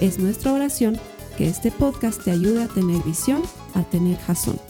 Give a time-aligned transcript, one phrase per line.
[0.00, 0.98] Es nuestra oración
[1.38, 3.42] que este podcast te ayude a tener visión,
[3.74, 4.60] a tener jazón.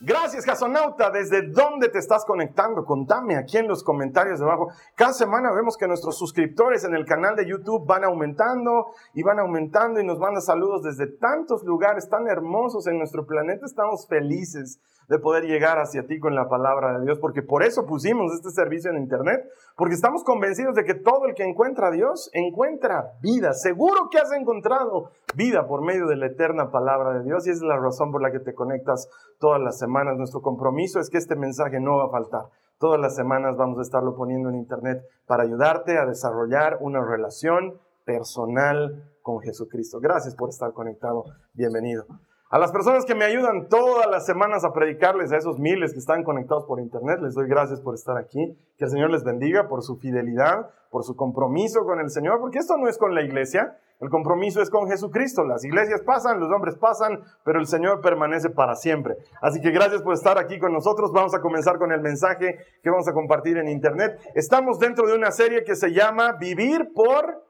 [0.00, 1.10] Gracias, Jasonauta.
[1.10, 2.86] ¿Desde dónde te estás conectando?
[2.86, 4.68] Contame aquí en los comentarios debajo.
[4.94, 9.40] Cada semana vemos que nuestros suscriptores en el canal de YouTube van aumentando y van
[9.40, 13.66] aumentando y nos mandan saludos desde tantos lugares tan hermosos en nuestro planeta.
[13.66, 17.86] Estamos felices de poder llegar hacia ti con la palabra de Dios, porque por eso
[17.86, 19.44] pusimos este servicio en Internet,
[19.76, 23.52] porque estamos convencidos de que todo el que encuentra a Dios encuentra vida.
[23.52, 27.60] Seguro que has encontrado vida por medio de la eterna palabra de Dios y es
[27.60, 30.16] la razón por la que te conectas todas las semanas.
[30.16, 32.44] Nuestro compromiso es que este mensaje no va a faltar.
[32.78, 37.78] Todas las semanas vamos a estarlo poniendo en Internet para ayudarte a desarrollar una relación
[38.04, 40.00] personal con Jesucristo.
[40.00, 41.24] Gracias por estar conectado.
[41.54, 42.04] Bienvenido.
[42.50, 45.98] A las personas que me ayudan todas las semanas a predicarles, a esos miles que
[45.98, 48.56] están conectados por internet, les doy gracias por estar aquí.
[48.78, 52.58] Que el Señor les bendiga por su fidelidad, por su compromiso con el Señor, porque
[52.58, 55.44] esto no es con la iglesia, el compromiso es con Jesucristo.
[55.44, 59.16] Las iglesias pasan, los hombres pasan, pero el Señor permanece para siempre.
[59.40, 61.12] Así que gracias por estar aquí con nosotros.
[61.12, 64.20] Vamos a comenzar con el mensaje que vamos a compartir en internet.
[64.34, 67.42] Estamos dentro de una serie que se llama Vivir por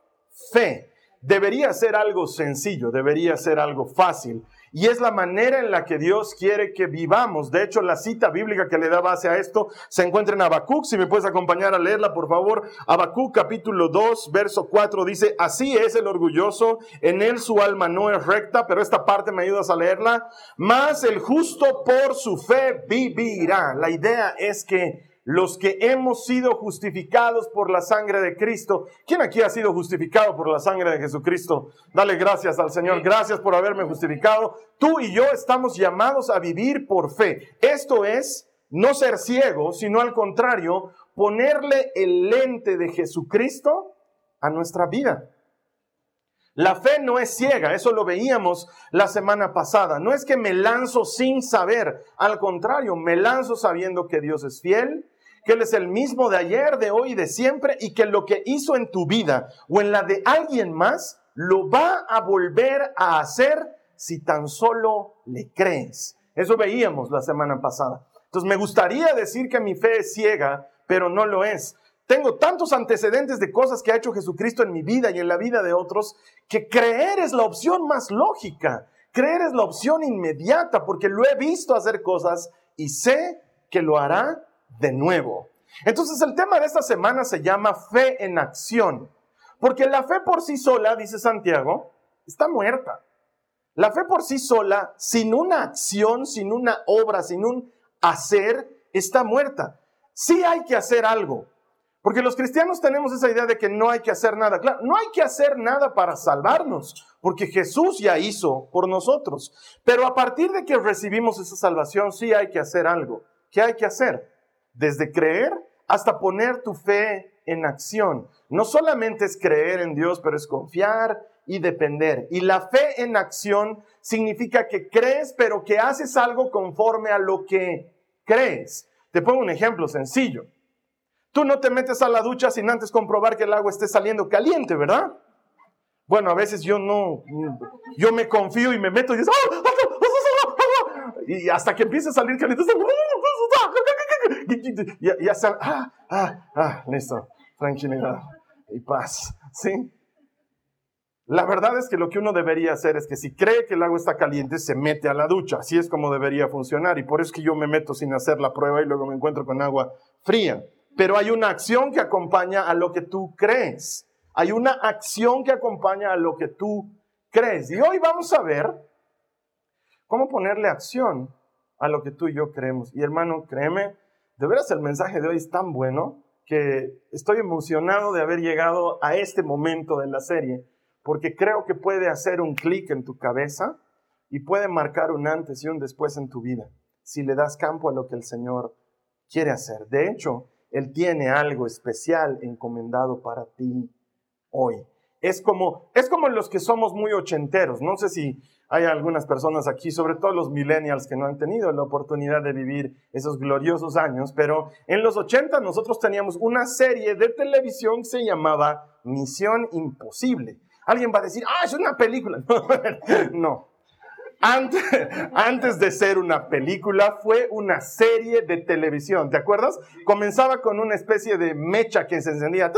[0.52, 0.90] Fe.
[1.20, 4.44] Debería ser algo sencillo, debería ser algo fácil.
[4.76, 7.52] Y es la manera en la que Dios quiere que vivamos.
[7.52, 10.84] De hecho, la cita bíblica que le da base a esto se encuentra en Habacuc.
[10.84, 12.68] Si me puedes acompañar a leerla, por favor.
[12.88, 18.10] Habacuc capítulo 2, verso 4 dice, así es el orgulloso, en él su alma no
[18.10, 20.28] es recta, pero esta parte me ayudas a leerla.
[20.56, 23.76] Más el justo por su fe vivirá.
[23.76, 28.86] La idea es que los que hemos sido justificados por la sangre de Cristo.
[29.06, 31.70] ¿Quién aquí ha sido justificado por la sangre de Jesucristo?
[31.94, 33.02] Dale gracias al Señor.
[33.02, 34.56] Gracias por haberme justificado.
[34.78, 37.56] Tú y yo estamos llamados a vivir por fe.
[37.62, 43.92] Esto es no ser ciegos, sino al contrario, ponerle el lente de Jesucristo
[44.40, 45.30] a nuestra vida.
[46.54, 49.98] La fe no es ciega, eso lo veíamos la semana pasada.
[49.98, 54.60] No es que me lanzo sin saber, al contrario, me lanzo sabiendo que Dios es
[54.60, 55.08] fiel,
[55.44, 58.24] que Él es el mismo de ayer, de hoy y de siempre, y que lo
[58.24, 62.92] que hizo en tu vida o en la de alguien más, lo va a volver
[62.96, 66.16] a hacer si tan solo le crees.
[66.34, 68.06] Eso veíamos la semana pasada.
[68.26, 71.76] Entonces me gustaría decir que mi fe es ciega, pero no lo es.
[72.06, 75.36] Tengo tantos antecedentes de cosas que ha hecho Jesucristo en mi vida y en la
[75.36, 76.16] vida de otros,
[76.48, 78.86] que creer es la opción más lógica.
[79.12, 83.40] Creer es la opción inmediata porque lo he visto hacer cosas y sé
[83.70, 84.44] que lo hará
[84.78, 85.48] de nuevo.
[85.84, 89.10] Entonces el tema de esta semana se llama fe en acción,
[89.58, 91.92] porque la fe por sí sola, dice Santiago,
[92.26, 93.04] está muerta.
[93.74, 99.24] La fe por sí sola, sin una acción, sin una obra, sin un hacer, está
[99.24, 99.80] muerta.
[100.12, 101.46] Sí hay que hacer algo,
[102.00, 104.60] porque los cristianos tenemos esa idea de que no hay que hacer nada.
[104.60, 109.52] Claro, no hay que hacer nada para salvarnos, porque Jesús ya hizo por nosotros.
[109.84, 113.22] Pero a partir de que recibimos esa salvación, sí hay que hacer algo.
[113.50, 114.33] ¿Qué hay que hacer?
[114.74, 115.52] Desde creer
[115.86, 118.28] hasta poner tu fe en acción.
[118.48, 122.26] No solamente es creer en Dios, pero es confiar y depender.
[122.30, 127.44] Y la fe en acción significa que crees, pero que haces algo conforme a lo
[127.46, 127.92] que
[128.24, 128.88] crees.
[129.10, 130.46] Te pongo un ejemplo sencillo.
[131.32, 134.28] Tú no te metes a la ducha sin antes comprobar que el agua esté saliendo
[134.28, 135.12] caliente, ¿verdad?
[136.06, 137.24] Bueno, a veces yo no,
[137.96, 142.10] yo me confío y me meto y dices, ¡Ah, ah, ah, y hasta que empiece
[142.10, 142.62] a salir caliente,
[145.00, 148.20] ya, ya ah, ah, ah, listo, tranquilidad
[148.70, 149.92] y paz, ¿sí?
[151.26, 153.82] La verdad es que lo que uno debería hacer es que si cree que el
[153.82, 155.56] agua está caliente, se mete a la ducha.
[155.58, 156.98] Así es como debería funcionar.
[156.98, 159.14] Y por eso es que yo me meto sin hacer la prueba y luego me
[159.14, 160.62] encuentro con agua fría.
[160.98, 164.06] Pero hay una acción que acompaña a lo que tú crees.
[164.34, 166.90] Hay una acción que acompaña a lo que tú
[167.30, 167.70] crees.
[167.70, 168.70] Y hoy vamos a ver
[170.06, 171.30] cómo ponerle acción
[171.78, 172.94] a lo que tú y yo creemos.
[172.94, 173.96] Y hermano, créeme,
[174.36, 178.98] de veras el mensaje de hoy es tan bueno que estoy emocionado de haber llegado
[179.02, 180.64] a este momento de la serie,
[181.02, 183.78] porque creo que puede hacer un clic en tu cabeza
[184.30, 186.68] y puede marcar un antes y un después en tu vida,
[187.02, 188.74] si le das campo a lo que el Señor
[189.30, 189.86] quiere hacer.
[189.88, 193.90] De hecho, Él tiene algo especial encomendado para ti
[194.50, 194.86] hoy.
[195.20, 197.80] Es como, es como los que somos muy ochenteros.
[197.80, 198.42] No sé si
[198.74, 202.52] hay algunas personas aquí, sobre todo los millennials, que no han tenido la oportunidad de
[202.52, 208.04] vivir esos gloriosos años, pero en los 80 nosotros teníamos una serie de televisión que
[208.08, 210.58] se llamaba Misión Imposible.
[210.86, 212.42] Alguien va a decir, ah, es una película.
[213.32, 213.68] no,
[214.40, 214.82] antes,
[215.34, 219.30] antes, de ser una película, fue una serie de televisión.
[219.30, 219.78] ¿Te acuerdas?
[220.04, 222.72] Comenzaba con una especie de mecha que se encendía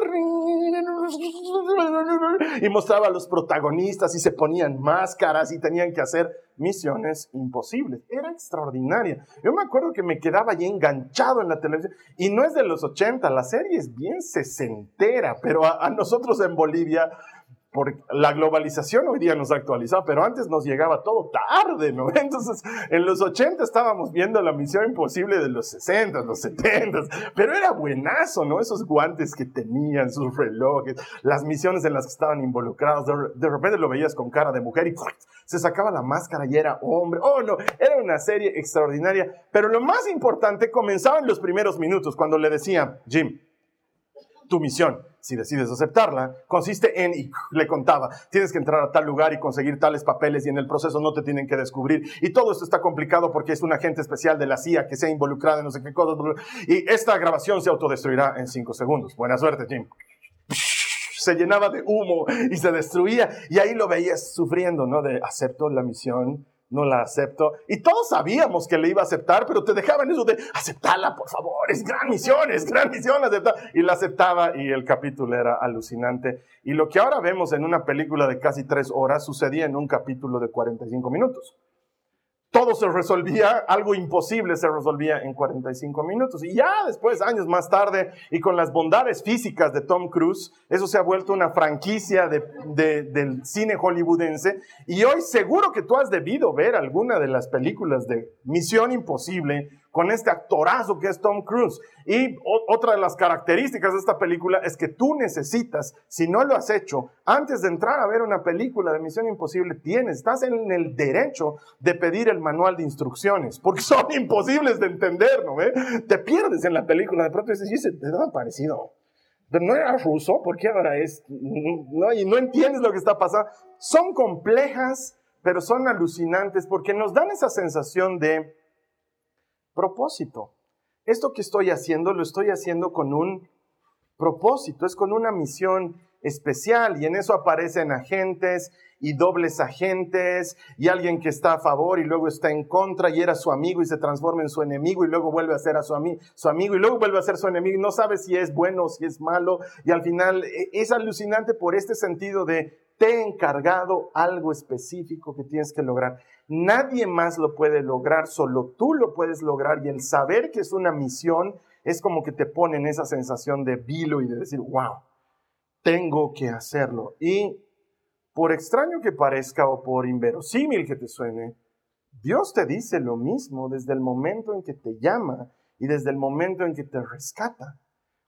[2.61, 8.01] y mostraba a los protagonistas y se ponían máscaras y tenían que hacer misiones imposibles.
[8.09, 9.25] Era extraordinaria.
[9.43, 12.65] Yo me acuerdo que me quedaba ahí enganchado en la televisión y no es de
[12.65, 17.11] los 80, la serie es bien sesentera, pero a nosotros en Bolivia
[17.77, 22.07] porque la globalización hoy día nos ha actualizado, pero antes nos llegaba todo tarde, ¿no?
[22.15, 27.01] Entonces, en los 80 estábamos viendo la misión imposible de los 60, los 70,
[27.35, 28.61] pero era buenazo, ¿no?
[28.61, 33.77] Esos guantes que tenían, sus relojes, las misiones en las que estaban involucrados, de, repente
[33.77, 34.95] lo veías con cara de mujer y
[35.45, 37.21] se sacaba la máscara y era hombre.
[37.23, 42.17] Oh, no, era una serie extraordinaria, pero lo más importante comenzaba en los primeros minutos,
[42.17, 43.39] cuando le decía, Jim,
[44.49, 49.05] tu misión si decides aceptarla, consiste en, y le contaba, tienes que entrar a tal
[49.07, 52.03] lugar y conseguir tales papeles y en el proceso no te tienen que descubrir.
[52.21, 55.07] Y todo esto está complicado porque es un agente especial de la CIA que se
[55.07, 56.17] ha involucrado en no sé qué cosas.
[56.69, 59.17] Y esta grabación se autodestruirá en cinco segundos.
[59.17, 59.89] Buena suerte, Jim.
[60.49, 63.29] Se llenaba de humo y se destruía.
[63.51, 65.03] Y ahí lo veías sufriendo, ¿no?
[65.03, 67.53] De acepto la misión no la acepto.
[67.69, 71.29] Y todos sabíamos que le iba a aceptar, pero te dejaban eso de aceptarla, por
[71.29, 73.55] favor, es gran misión, es gran misión aceptar.
[73.75, 76.43] Y la aceptaba y el capítulo era alucinante.
[76.63, 79.87] Y lo que ahora vemos en una película de casi tres horas sucedía en un
[79.87, 81.57] capítulo de 45 minutos
[82.57, 86.43] todo se resolvía, algo imposible se resolvía en 45 minutos.
[86.43, 90.87] Y ya después, años más tarde, y con las bondades físicas de Tom Cruise, eso
[90.87, 94.61] se ha vuelto una franquicia del cine hollywoodense.
[94.87, 99.69] Y hoy seguro que tú has debido ver alguna de las películas de Misión Imposible
[99.97, 101.81] con este actorazo que es Tom Cruise.
[102.05, 102.37] Y
[102.69, 106.69] otra de las características de esta película es que tú necesitas, si no lo has
[106.69, 110.95] hecho, antes de entrar a ver una película de Misión Imposible, tienes, estás en el
[110.97, 115.57] derecho de pedir el manual de instrucciones, porque son imposibles de entender, ¿no?
[116.07, 118.93] Te pierdes en la película, de pronto dices, ¿y ¿de dónde ha parecido?
[119.51, 121.25] Pero no era ruso, ¿por qué ahora es?
[121.31, 123.49] No, y no entiendes lo que está pasando.
[123.79, 128.55] Son complejas, pero son alucinantes porque nos dan esa sensación de
[129.77, 130.55] propósito.
[131.05, 133.49] Esto que estoy haciendo lo estoy haciendo con un
[134.17, 140.89] propósito, es con una misión especial y en eso aparecen agentes y dobles agentes y
[140.89, 143.87] alguien que está a favor y luego está en contra y era su amigo y
[143.87, 145.95] se transforma en su enemigo y luego vuelve a ser su,
[146.35, 148.85] su amigo y luego vuelve a ser su enemigo y no sabe si es bueno
[148.85, 153.07] o si es malo y al final e, es alucinante por este sentido de te
[153.07, 156.19] he encargado algo específico que tienes que lograr.
[156.49, 160.73] Nadie más lo puede lograr, solo tú lo puedes lograr y el saber que es
[160.73, 164.61] una misión es como que te pone en esa sensación de vilo y de decir,
[164.61, 165.03] wow,
[165.83, 167.17] tengo que hacerlo.
[167.21, 167.65] Y
[168.33, 171.57] por extraño que parezca o por inverosímil que te suene,
[172.23, 176.17] Dios te dice lo mismo desde el momento en que te llama y desde el
[176.17, 177.79] momento en que te rescata.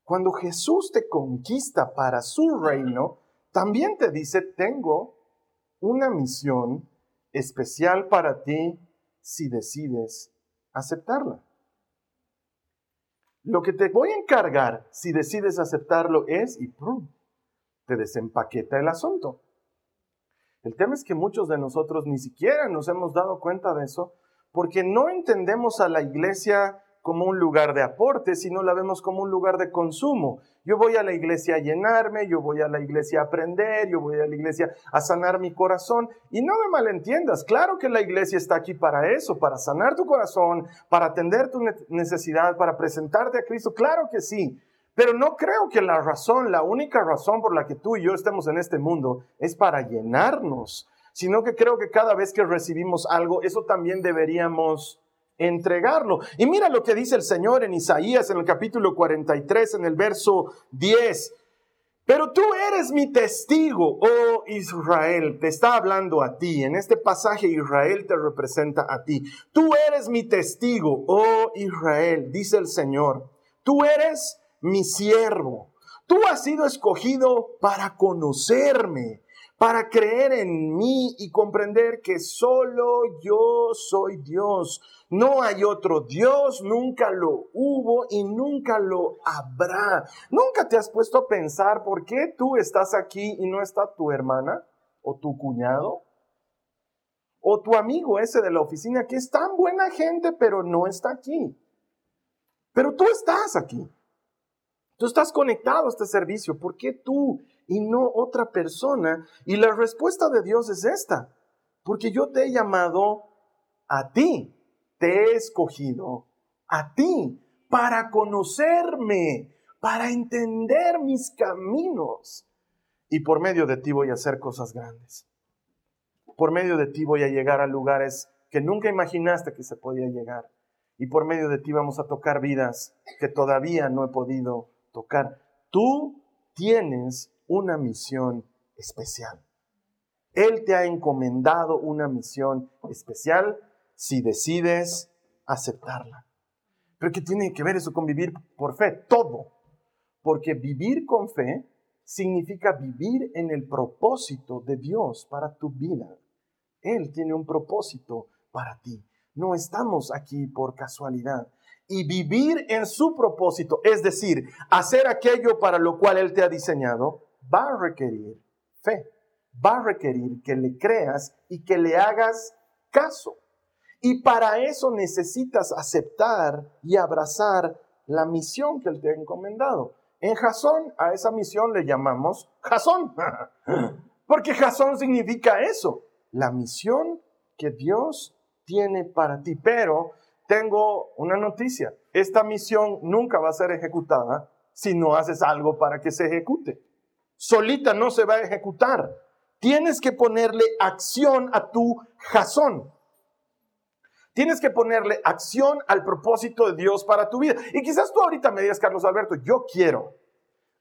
[0.02, 3.18] Cuando Jesús te conquista para su reino,
[3.52, 5.16] también te dice, tengo
[5.80, 6.88] una misión
[7.32, 8.78] especial para ti
[9.20, 10.32] si decides
[10.72, 11.42] aceptarla.
[13.44, 16.74] Lo que te voy a encargar si decides aceptarlo es, y
[17.86, 19.42] te desempaqueta el asunto.
[20.62, 24.14] El tema es que muchos de nosotros ni siquiera nos hemos dado cuenta de eso
[24.52, 29.22] porque no entendemos a la iglesia como un lugar de aporte, sino la vemos como
[29.22, 30.40] un lugar de consumo.
[30.62, 33.98] Yo voy a la iglesia a llenarme, yo voy a la iglesia a aprender, yo
[33.98, 36.10] voy a la iglesia a sanar mi corazón.
[36.30, 40.04] Y no me malentiendas, claro que la iglesia está aquí para eso, para sanar tu
[40.04, 44.60] corazón, para atender tu necesidad, para presentarte a Cristo, claro que sí.
[44.94, 48.12] Pero no creo que la razón, la única razón por la que tú y yo
[48.12, 53.06] estemos en este mundo es para llenarnos, sino que creo que cada vez que recibimos
[53.08, 55.00] algo, eso también deberíamos
[55.38, 56.18] entregarlo.
[56.36, 59.94] Y mira lo que dice el Señor en Isaías en el capítulo 43, en el
[59.94, 61.32] verso 10.
[62.04, 62.42] Pero tú
[62.72, 66.64] eres mi testigo, oh Israel, te está hablando a ti.
[66.64, 69.24] En este pasaje Israel te representa a ti.
[69.52, 73.30] Tú eres mi testigo, oh Israel, dice el Señor.
[73.62, 75.74] Tú eres mi siervo.
[76.06, 79.20] Tú has sido escogido para conocerme
[79.58, 84.80] para creer en mí y comprender que solo yo soy Dios.
[85.10, 90.04] No hay otro Dios, nunca lo hubo y nunca lo habrá.
[90.30, 94.12] ¿Nunca te has puesto a pensar por qué tú estás aquí y no está tu
[94.12, 94.64] hermana
[95.02, 96.02] o tu cuñado?
[97.40, 101.10] O tu amigo ese de la oficina que es tan buena gente pero no está
[101.10, 101.58] aquí.
[102.72, 103.90] Pero tú estás aquí.
[104.98, 106.58] Tú estás conectado a este servicio.
[106.58, 109.24] ¿Por qué tú y no otra persona?
[109.44, 111.32] Y la respuesta de Dios es esta.
[111.84, 113.24] Porque yo te he llamado
[113.86, 114.54] a ti.
[114.98, 116.26] Te he escogido
[116.66, 122.48] a ti para conocerme, para entender mis caminos.
[123.08, 125.28] Y por medio de ti voy a hacer cosas grandes.
[126.36, 130.08] Por medio de ti voy a llegar a lugares que nunca imaginaste que se podía
[130.08, 130.50] llegar.
[130.98, 135.40] Y por medio de ti vamos a tocar vidas que todavía no he podido tocar.
[135.70, 136.22] Tú
[136.54, 138.44] tienes una misión
[138.76, 139.42] especial.
[140.34, 143.58] Él te ha encomendado una misión especial
[143.94, 145.10] si decides
[145.46, 146.24] aceptarla.
[146.98, 148.92] Pero ¿qué tiene que ver eso con vivir por fe?
[149.08, 149.52] Todo.
[150.22, 151.68] Porque vivir con fe
[152.04, 156.16] significa vivir en el propósito de Dios para tu vida.
[156.80, 159.04] Él tiene un propósito para ti.
[159.34, 161.48] No estamos aquí por casualidad
[161.88, 166.48] y vivir en su propósito, es decir, hacer aquello para lo cual Él te ha
[166.48, 168.40] diseñado, va a requerir
[168.82, 169.10] fe,
[169.64, 172.54] va a requerir que le creas y que le hagas
[172.90, 173.36] caso.
[174.00, 179.94] Y para eso necesitas aceptar y abrazar la misión que Él te ha encomendado.
[180.20, 183.14] En Jasón, a esa misión le llamamos Jasón,
[184.26, 187.20] porque Jasón significa eso, la misión
[187.56, 189.56] que Dios tiene para ti.
[189.56, 190.12] Pero
[190.46, 191.94] tengo una noticia.
[192.12, 196.80] Esta misión nunca va a ser ejecutada si no haces algo para que se ejecute.
[197.38, 199.08] Solita no se va a ejecutar.
[199.60, 202.92] Tienes que ponerle acción a tu jazón.
[204.34, 207.54] Tienes que ponerle acción al propósito de Dios para tu vida.
[207.72, 210.14] Y quizás tú ahorita me digas, Carlos Alberto, yo quiero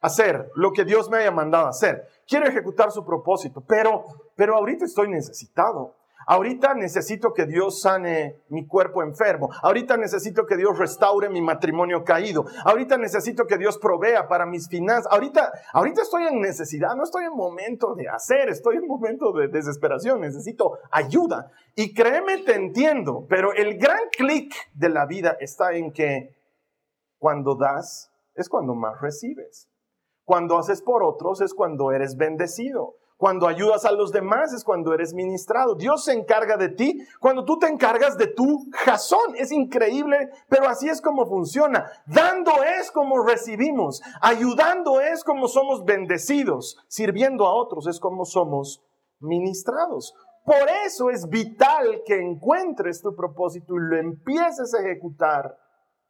[0.02, 2.08] hacer lo que Dios me haya mandado hacer.
[2.28, 4.04] Quiero ejecutar su propósito, pero,
[4.36, 5.96] pero ahorita estoy necesitado.
[6.30, 9.50] Ahorita necesito que Dios sane mi cuerpo enfermo.
[9.62, 12.46] Ahorita necesito que Dios restaure mi matrimonio caído.
[12.66, 15.10] Ahorita necesito que Dios provea para mis finanzas.
[15.10, 19.48] Ahorita, ahorita estoy en necesidad, no estoy en momento de hacer, estoy en momento de
[19.48, 20.20] desesperación.
[20.20, 21.50] Necesito ayuda.
[21.76, 26.36] Y créeme, te entiendo, pero el gran clic de la vida está en que
[27.18, 29.70] cuando das es cuando más recibes.
[30.26, 32.96] Cuando haces por otros es cuando eres bendecido.
[33.18, 35.74] Cuando ayudas a los demás es cuando eres ministrado.
[35.74, 39.36] Dios se encarga de ti cuando tú te encargas de tu jazón.
[39.36, 41.90] Es increíble, pero así es como funciona.
[42.06, 44.04] Dando es como recibimos.
[44.22, 46.78] Ayudando es como somos bendecidos.
[46.88, 48.84] Sirviendo a otros es como somos
[49.20, 50.14] ministrados.
[50.46, 55.58] Por eso es vital que encuentres tu propósito y lo empieces a ejecutar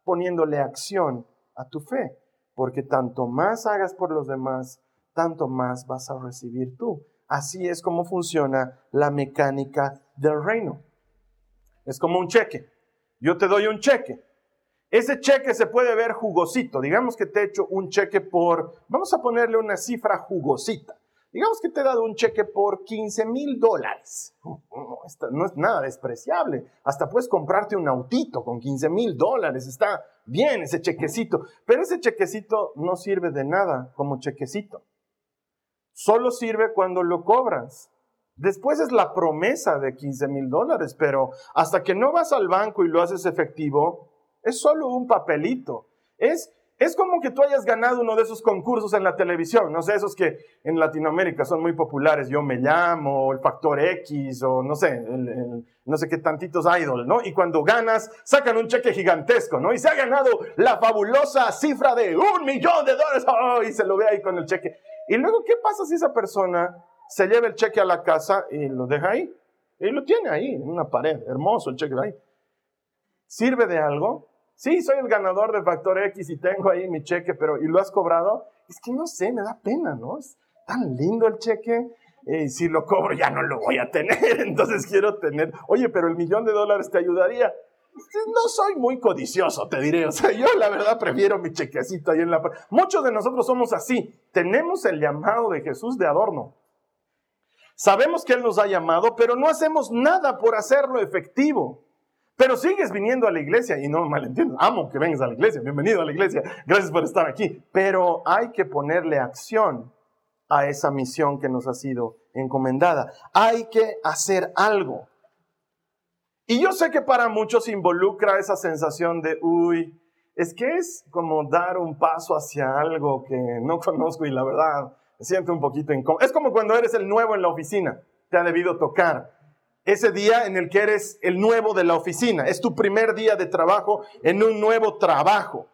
[0.03, 2.17] poniéndole acción a tu fe.
[2.53, 4.81] Porque tanto más hagas por los demás,
[5.17, 7.03] tanto más vas a recibir tú.
[7.27, 10.83] Así es como funciona la mecánica del reino.
[11.85, 12.69] Es como un cheque.
[13.19, 14.23] Yo te doy un cheque.
[14.91, 16.79] Ese cheque se puede ver jugosito.
[16.79, 20.95] Digamos que te he hecho un cheque por, vamos a ponerle una cifra jugosita.
[21.33, 24.35] Digamos que te he dado un cheque por 15 mil dólares.
[25.31, 26.69] No, es nada despreciable.
[26.83, 29.65] Hasta puedes comprarte un autito con 15 mil dólares.
[29.65, 31.43] Está bien ese chequecito.
[31.65, 34.83] Pero ese chequecito no sirve de nada como chequecito
[35.97, 37.89] solo sirve cuando lo cobras.
[38.35, 42.85] Después es la promesa de 15 mil dólares, pero hasta que no vas al banco
[42.85, 44.11] y lo haces efectivo,
[44.43, 45.87] es solo un papelito.
[46.19, 49.81] Es, es como que tú hayas ganado uno de esos concursos en la televisión, no
[49.81, 54.61] sé, esos que en Latinoamérica son muy populares, yo me llamo, el factor X, o
[54.61, 55.03] no sé,
[55.85, 57.21] no sé qué tantitos idol, ¿no?
[57.23, 59.73] Y cuando ganas, sacan un cheque gigantesco, ¿no?
[59.73, 63.63] Y se ha ganado la fabulosa cifra de un millón de dólares, ¡oh!
[63.63, 64.77] y se lo ve ahí con el cheque.
[65.07, 68.67] Y luego, ¿qué pasa si esa persona se lleva el cheque a la casa y
[68.67, 69.33] lo deja ahí?
[69.79, 72.13] Y lo tiene ahí, en una pared, hermoso el cheque ahí.
[73.27, 74.29] ¿Sirve de algo?
[74.55, 77.79] Sí, soy el ganador de Factor X y tengo ahí mi cheque, pero ¿y lo
[77.79, 78.45] has cobrado?
[78.67, 80.17] Es que no sé, me da pena, ¿no?
[80.17, 81.89] Es tan lindo el cheque.
[82.25, 86.07] Y si lo cobro ya no lo voy a tener, entonces quiero tener, oye, pero
[86.07, 87.53] el millón de dólares te ayudaría.
[88.27, 90.05] No soy muy codicioso, te diré.
[90.05, 92.41] O sea, yo la verdad prefiero mi chequecito ahí en la...
[92.69, 94.13] Muchos de nosotros somos así.
[94.31, 96.53] Tenemos el llamado de Jesús de adorno.
[97.75, 101.83] Sabemos que Él nos ha llamado, pero no hacemos nada por hacerlo efectivo.
[102.35, 104.57] Pero sigues viniendo a la iglesia y no malentiendes.
[104.59, 105.61] Amo que vengas a la iglesia.
[105.61, 106.43] Bienvenido a la iglesia.
[106.67, 107.63] Gracias por estar aquí.
[107.71, 109.91] Pero hay que ponerle acción
[110.49, 113.11] a esa misión que nos ha sido encomendada.
[113.33, 115.07] Hay que hacer algo.
[116.49, 119.99] Y yo sé que para muchos involucra esa sensación de, uy,
[120.33, 124.93] es que es como dar un paso hacia algo que no conozco y la verdad
[125.19, 126.25] me siento un poquito incómodo.
[126.25, 127.99] Es como cuando eres el nuevo en la oficina,
[128.29, 129.35] te ha debido tocar.
[129.83, 133.35] Ese día en el que eres el nuevo de la oficina, es tu primer día
[133.35, 135.67] de trabajo en un nuevo trabajo.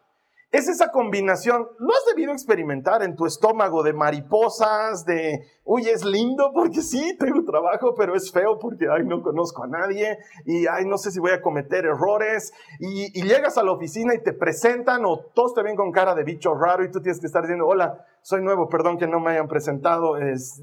[0.54, 6.04] Es esa combinación, lo has debido experimentar en tu estómago de mariposas, de, uy, es
[6.04, 10.68] lindo porque sí, tengo trabajo, pero es feo porque, ay, no conozco a nadie y,
[10.68, 12.52] ay, no sé si voy a cometer errores.
[12.78, 16.22] Y, llegas a la oficina y te presentan o todos te ven con cara de
[16.22, 19.32] bicho raro y tú tienes que estar diciendo, hola, soy nuevo, perdón que no me
[19.32, 20.62] hayan presentado, es,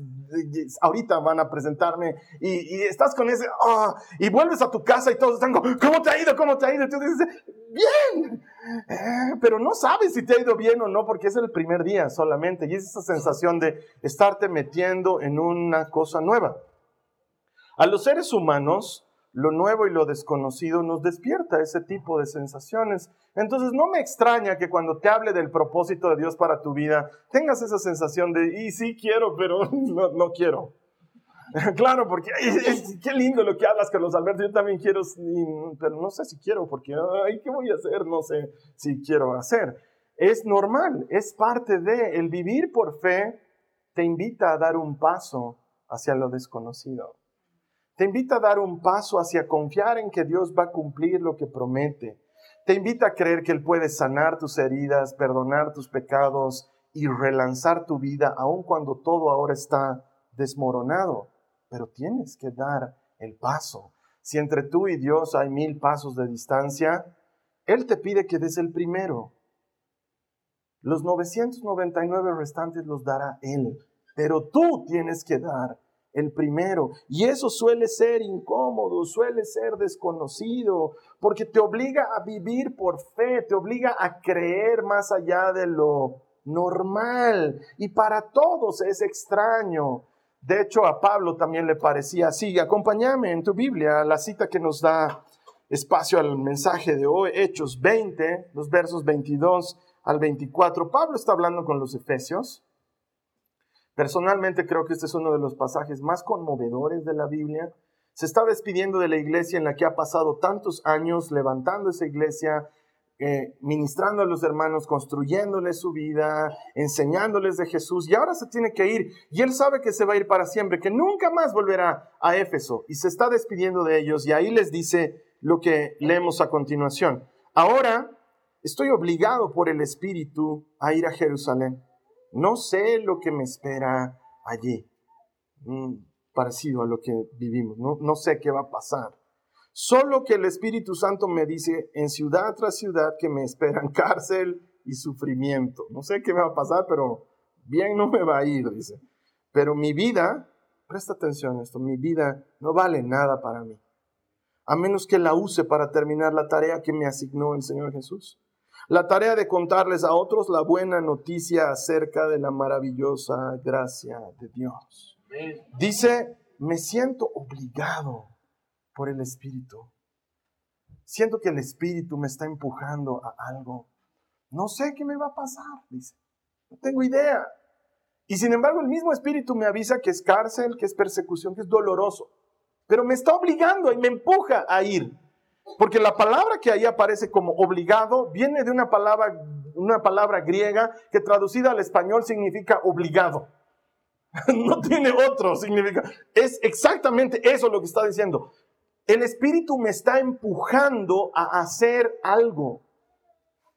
[0.79, 5.17] ahorita van a presentarme y, estás con ese, ah, y vuelves a tu casa y
[5.17, 6.33] todos están, ¿cómo te ha ido?
[6.37, 6.85] ¿Cómo te ha ido?
[6.85, 7.43] Y tú dices,
[7.73, 8.41] bien,
[8.87, 11.83] eh, pero no sabes si te ha ido bien o no porque es el primer
[11.83, 16.57] día solamente y es esa sensación de estarte metiendo en una cosa nueva.
[17.77, 23.09] A los seres humanos, lo nuevo y lo desconocido nos despierta ese tipo de sensaciones.
[23.35, 27.09] Entonces no me extraña que cuando te hable del propósito de Dios para tu vida,
[27.31, 30.73] tengas esa sensación de, y sí quiero, pero no, no quiero.
[31.75, 34.43] Claro, porque es, qué lindo lo que hablas, Carlos Alberto.
[34.43, 35.01] Yo también quiero,
[35.79, 36.93] pero no sé si quiero, porque,
[37.25, 38.05] ay, ¿qué voy a hacer?
[38.05, 39.75] No sé si quiero hacer.
[40.15, 43.39] Es normal, es parte de el vivir por fe,
[43.93, 47.15] te invita a dar un paso hacia lo desconocido.
[47.95, 51.35] Te invita a dar un paso hacia confiar en que Dios va a cumplir lo
[51.35, 52.19] que promete.
[52.65, 57.85] Te invita a creer que Él puede sanar tus heridas, perdonar tus pecados y relanzar
[57.85, 61.30] tu vida, aun cuando todo ahora está desmoronado
[61.71, 63.93] pero tienes que dar el paso.
[64.21, 67.05] Si entre tú y Dios hay mil pasos de distancia,
[67.65, 69.31] Él te pide que des el primero.
[70.81, 73.77] Los 999 restantes los dará Él,
[74.15, 75.79] pero tú tienes que dar
[76.11, 76.89] el primero.
[77.07, 83.43] Y eso suele ser incómodo, suele ser desconocido, porque te obliga a vivir por fe,
[83.47, 87.61] te obliga a creer más allá de lo normal.
[87.77, 90.10] Y para todos es extraño.
[90.41, 92.57] De hecho, a Pablo también le parecía así.
[92.57, 95.23] Acompáñame en tu Biblia la cita que nos da
[95.69, 100.89] espacio al mensaje de hoy, Hechos 20, los versos 22 al 24.
[100.89, 102.65] Pablo está hablando con los efesios.
[103.95, 107.71] Personalmente creo que este es uno de los pasajes más conmovedores de la Biblia.
[108.13, 112.05] Se está despidiendo de la iglesia en la que ha pasado tantos años levantando esa
[112.05, 112.67] iglesia,
[113.23, 118.71] eh, ministrando a los hermanos, construyéndoles su vida, enseñándoles de Jesús, y ahora se tiene
[118.73, 121.53] que ir, y él sabe que se va a ir para siempre, que nunca más
[121.53, 125.97] volverá a Éfeso, y se está despidiendo de ellos, y ahí les dice lo que
[125.99, 127.29] leemos a continuación.
[127.53, 128.09] Ahora
[128.63, 131.79] estoy obligado por el Espíritu a ir a Jerusalén.
[132.31, 134.89] No sé lo que me espera allí,
[135.65, 135.93] mm,
[136.33, 139.20] parecido a lo que vivimos, no, no sé qué va a pasar.
[139.73, 144.61] Solo que el Espíritu Santo me dice en ciudad tras ciudad que me esperan cárcel
[144.85, 145.85] y sufrimiento.
[145.89, 147.27] No sé qué me va a pasar, pero
[147.65, 148.99] bien no me va a ir, dice.
[149.51, 150.49] Pero mi vida,
[150.87, 153.79] presta atención a esto, mi vida no vale nada para mí.
[154.65, 158.39] A menos que la use para terminar la tarea que me asignó el Señor Jesús.
[158.87, 164.49] La tarea de contarles a otros la buena noticia acerca de la maravillosa gracia de
[164.53, 165.17] Dios.
[165.77, 168.30] Dice, me siento obligado
[168.93, 169.89] por el Espíritu.
[171.05, 173.87] Siento que el Espíritu me está empujando a algo.
[174.49, 176.15] No sé qué me va a pasar, dice.
[176.69, 177.45] No tengo idea.
[178.27, 181.61] Y sin embargo, el mismo Espíritu me avisa que es cárcel, que es persecución, que
[181.61, 182.31] es doloroso.
[182.87, 185.11] Pero me está obligando y me empuja a ir.
[185.77, 189.37] Porque la palabra que ahí aparece como obligado viene de una palabra,
[189.75, 193.47] una palabra griega que traducida al español significa obligado.
[194.47, 196.09] No tiene otro significado.
[196.33, 198.51] Es exactamente eso lo que está diciendo.
[199.11, 202.81] El Espíritu me está empujando a hacer algo.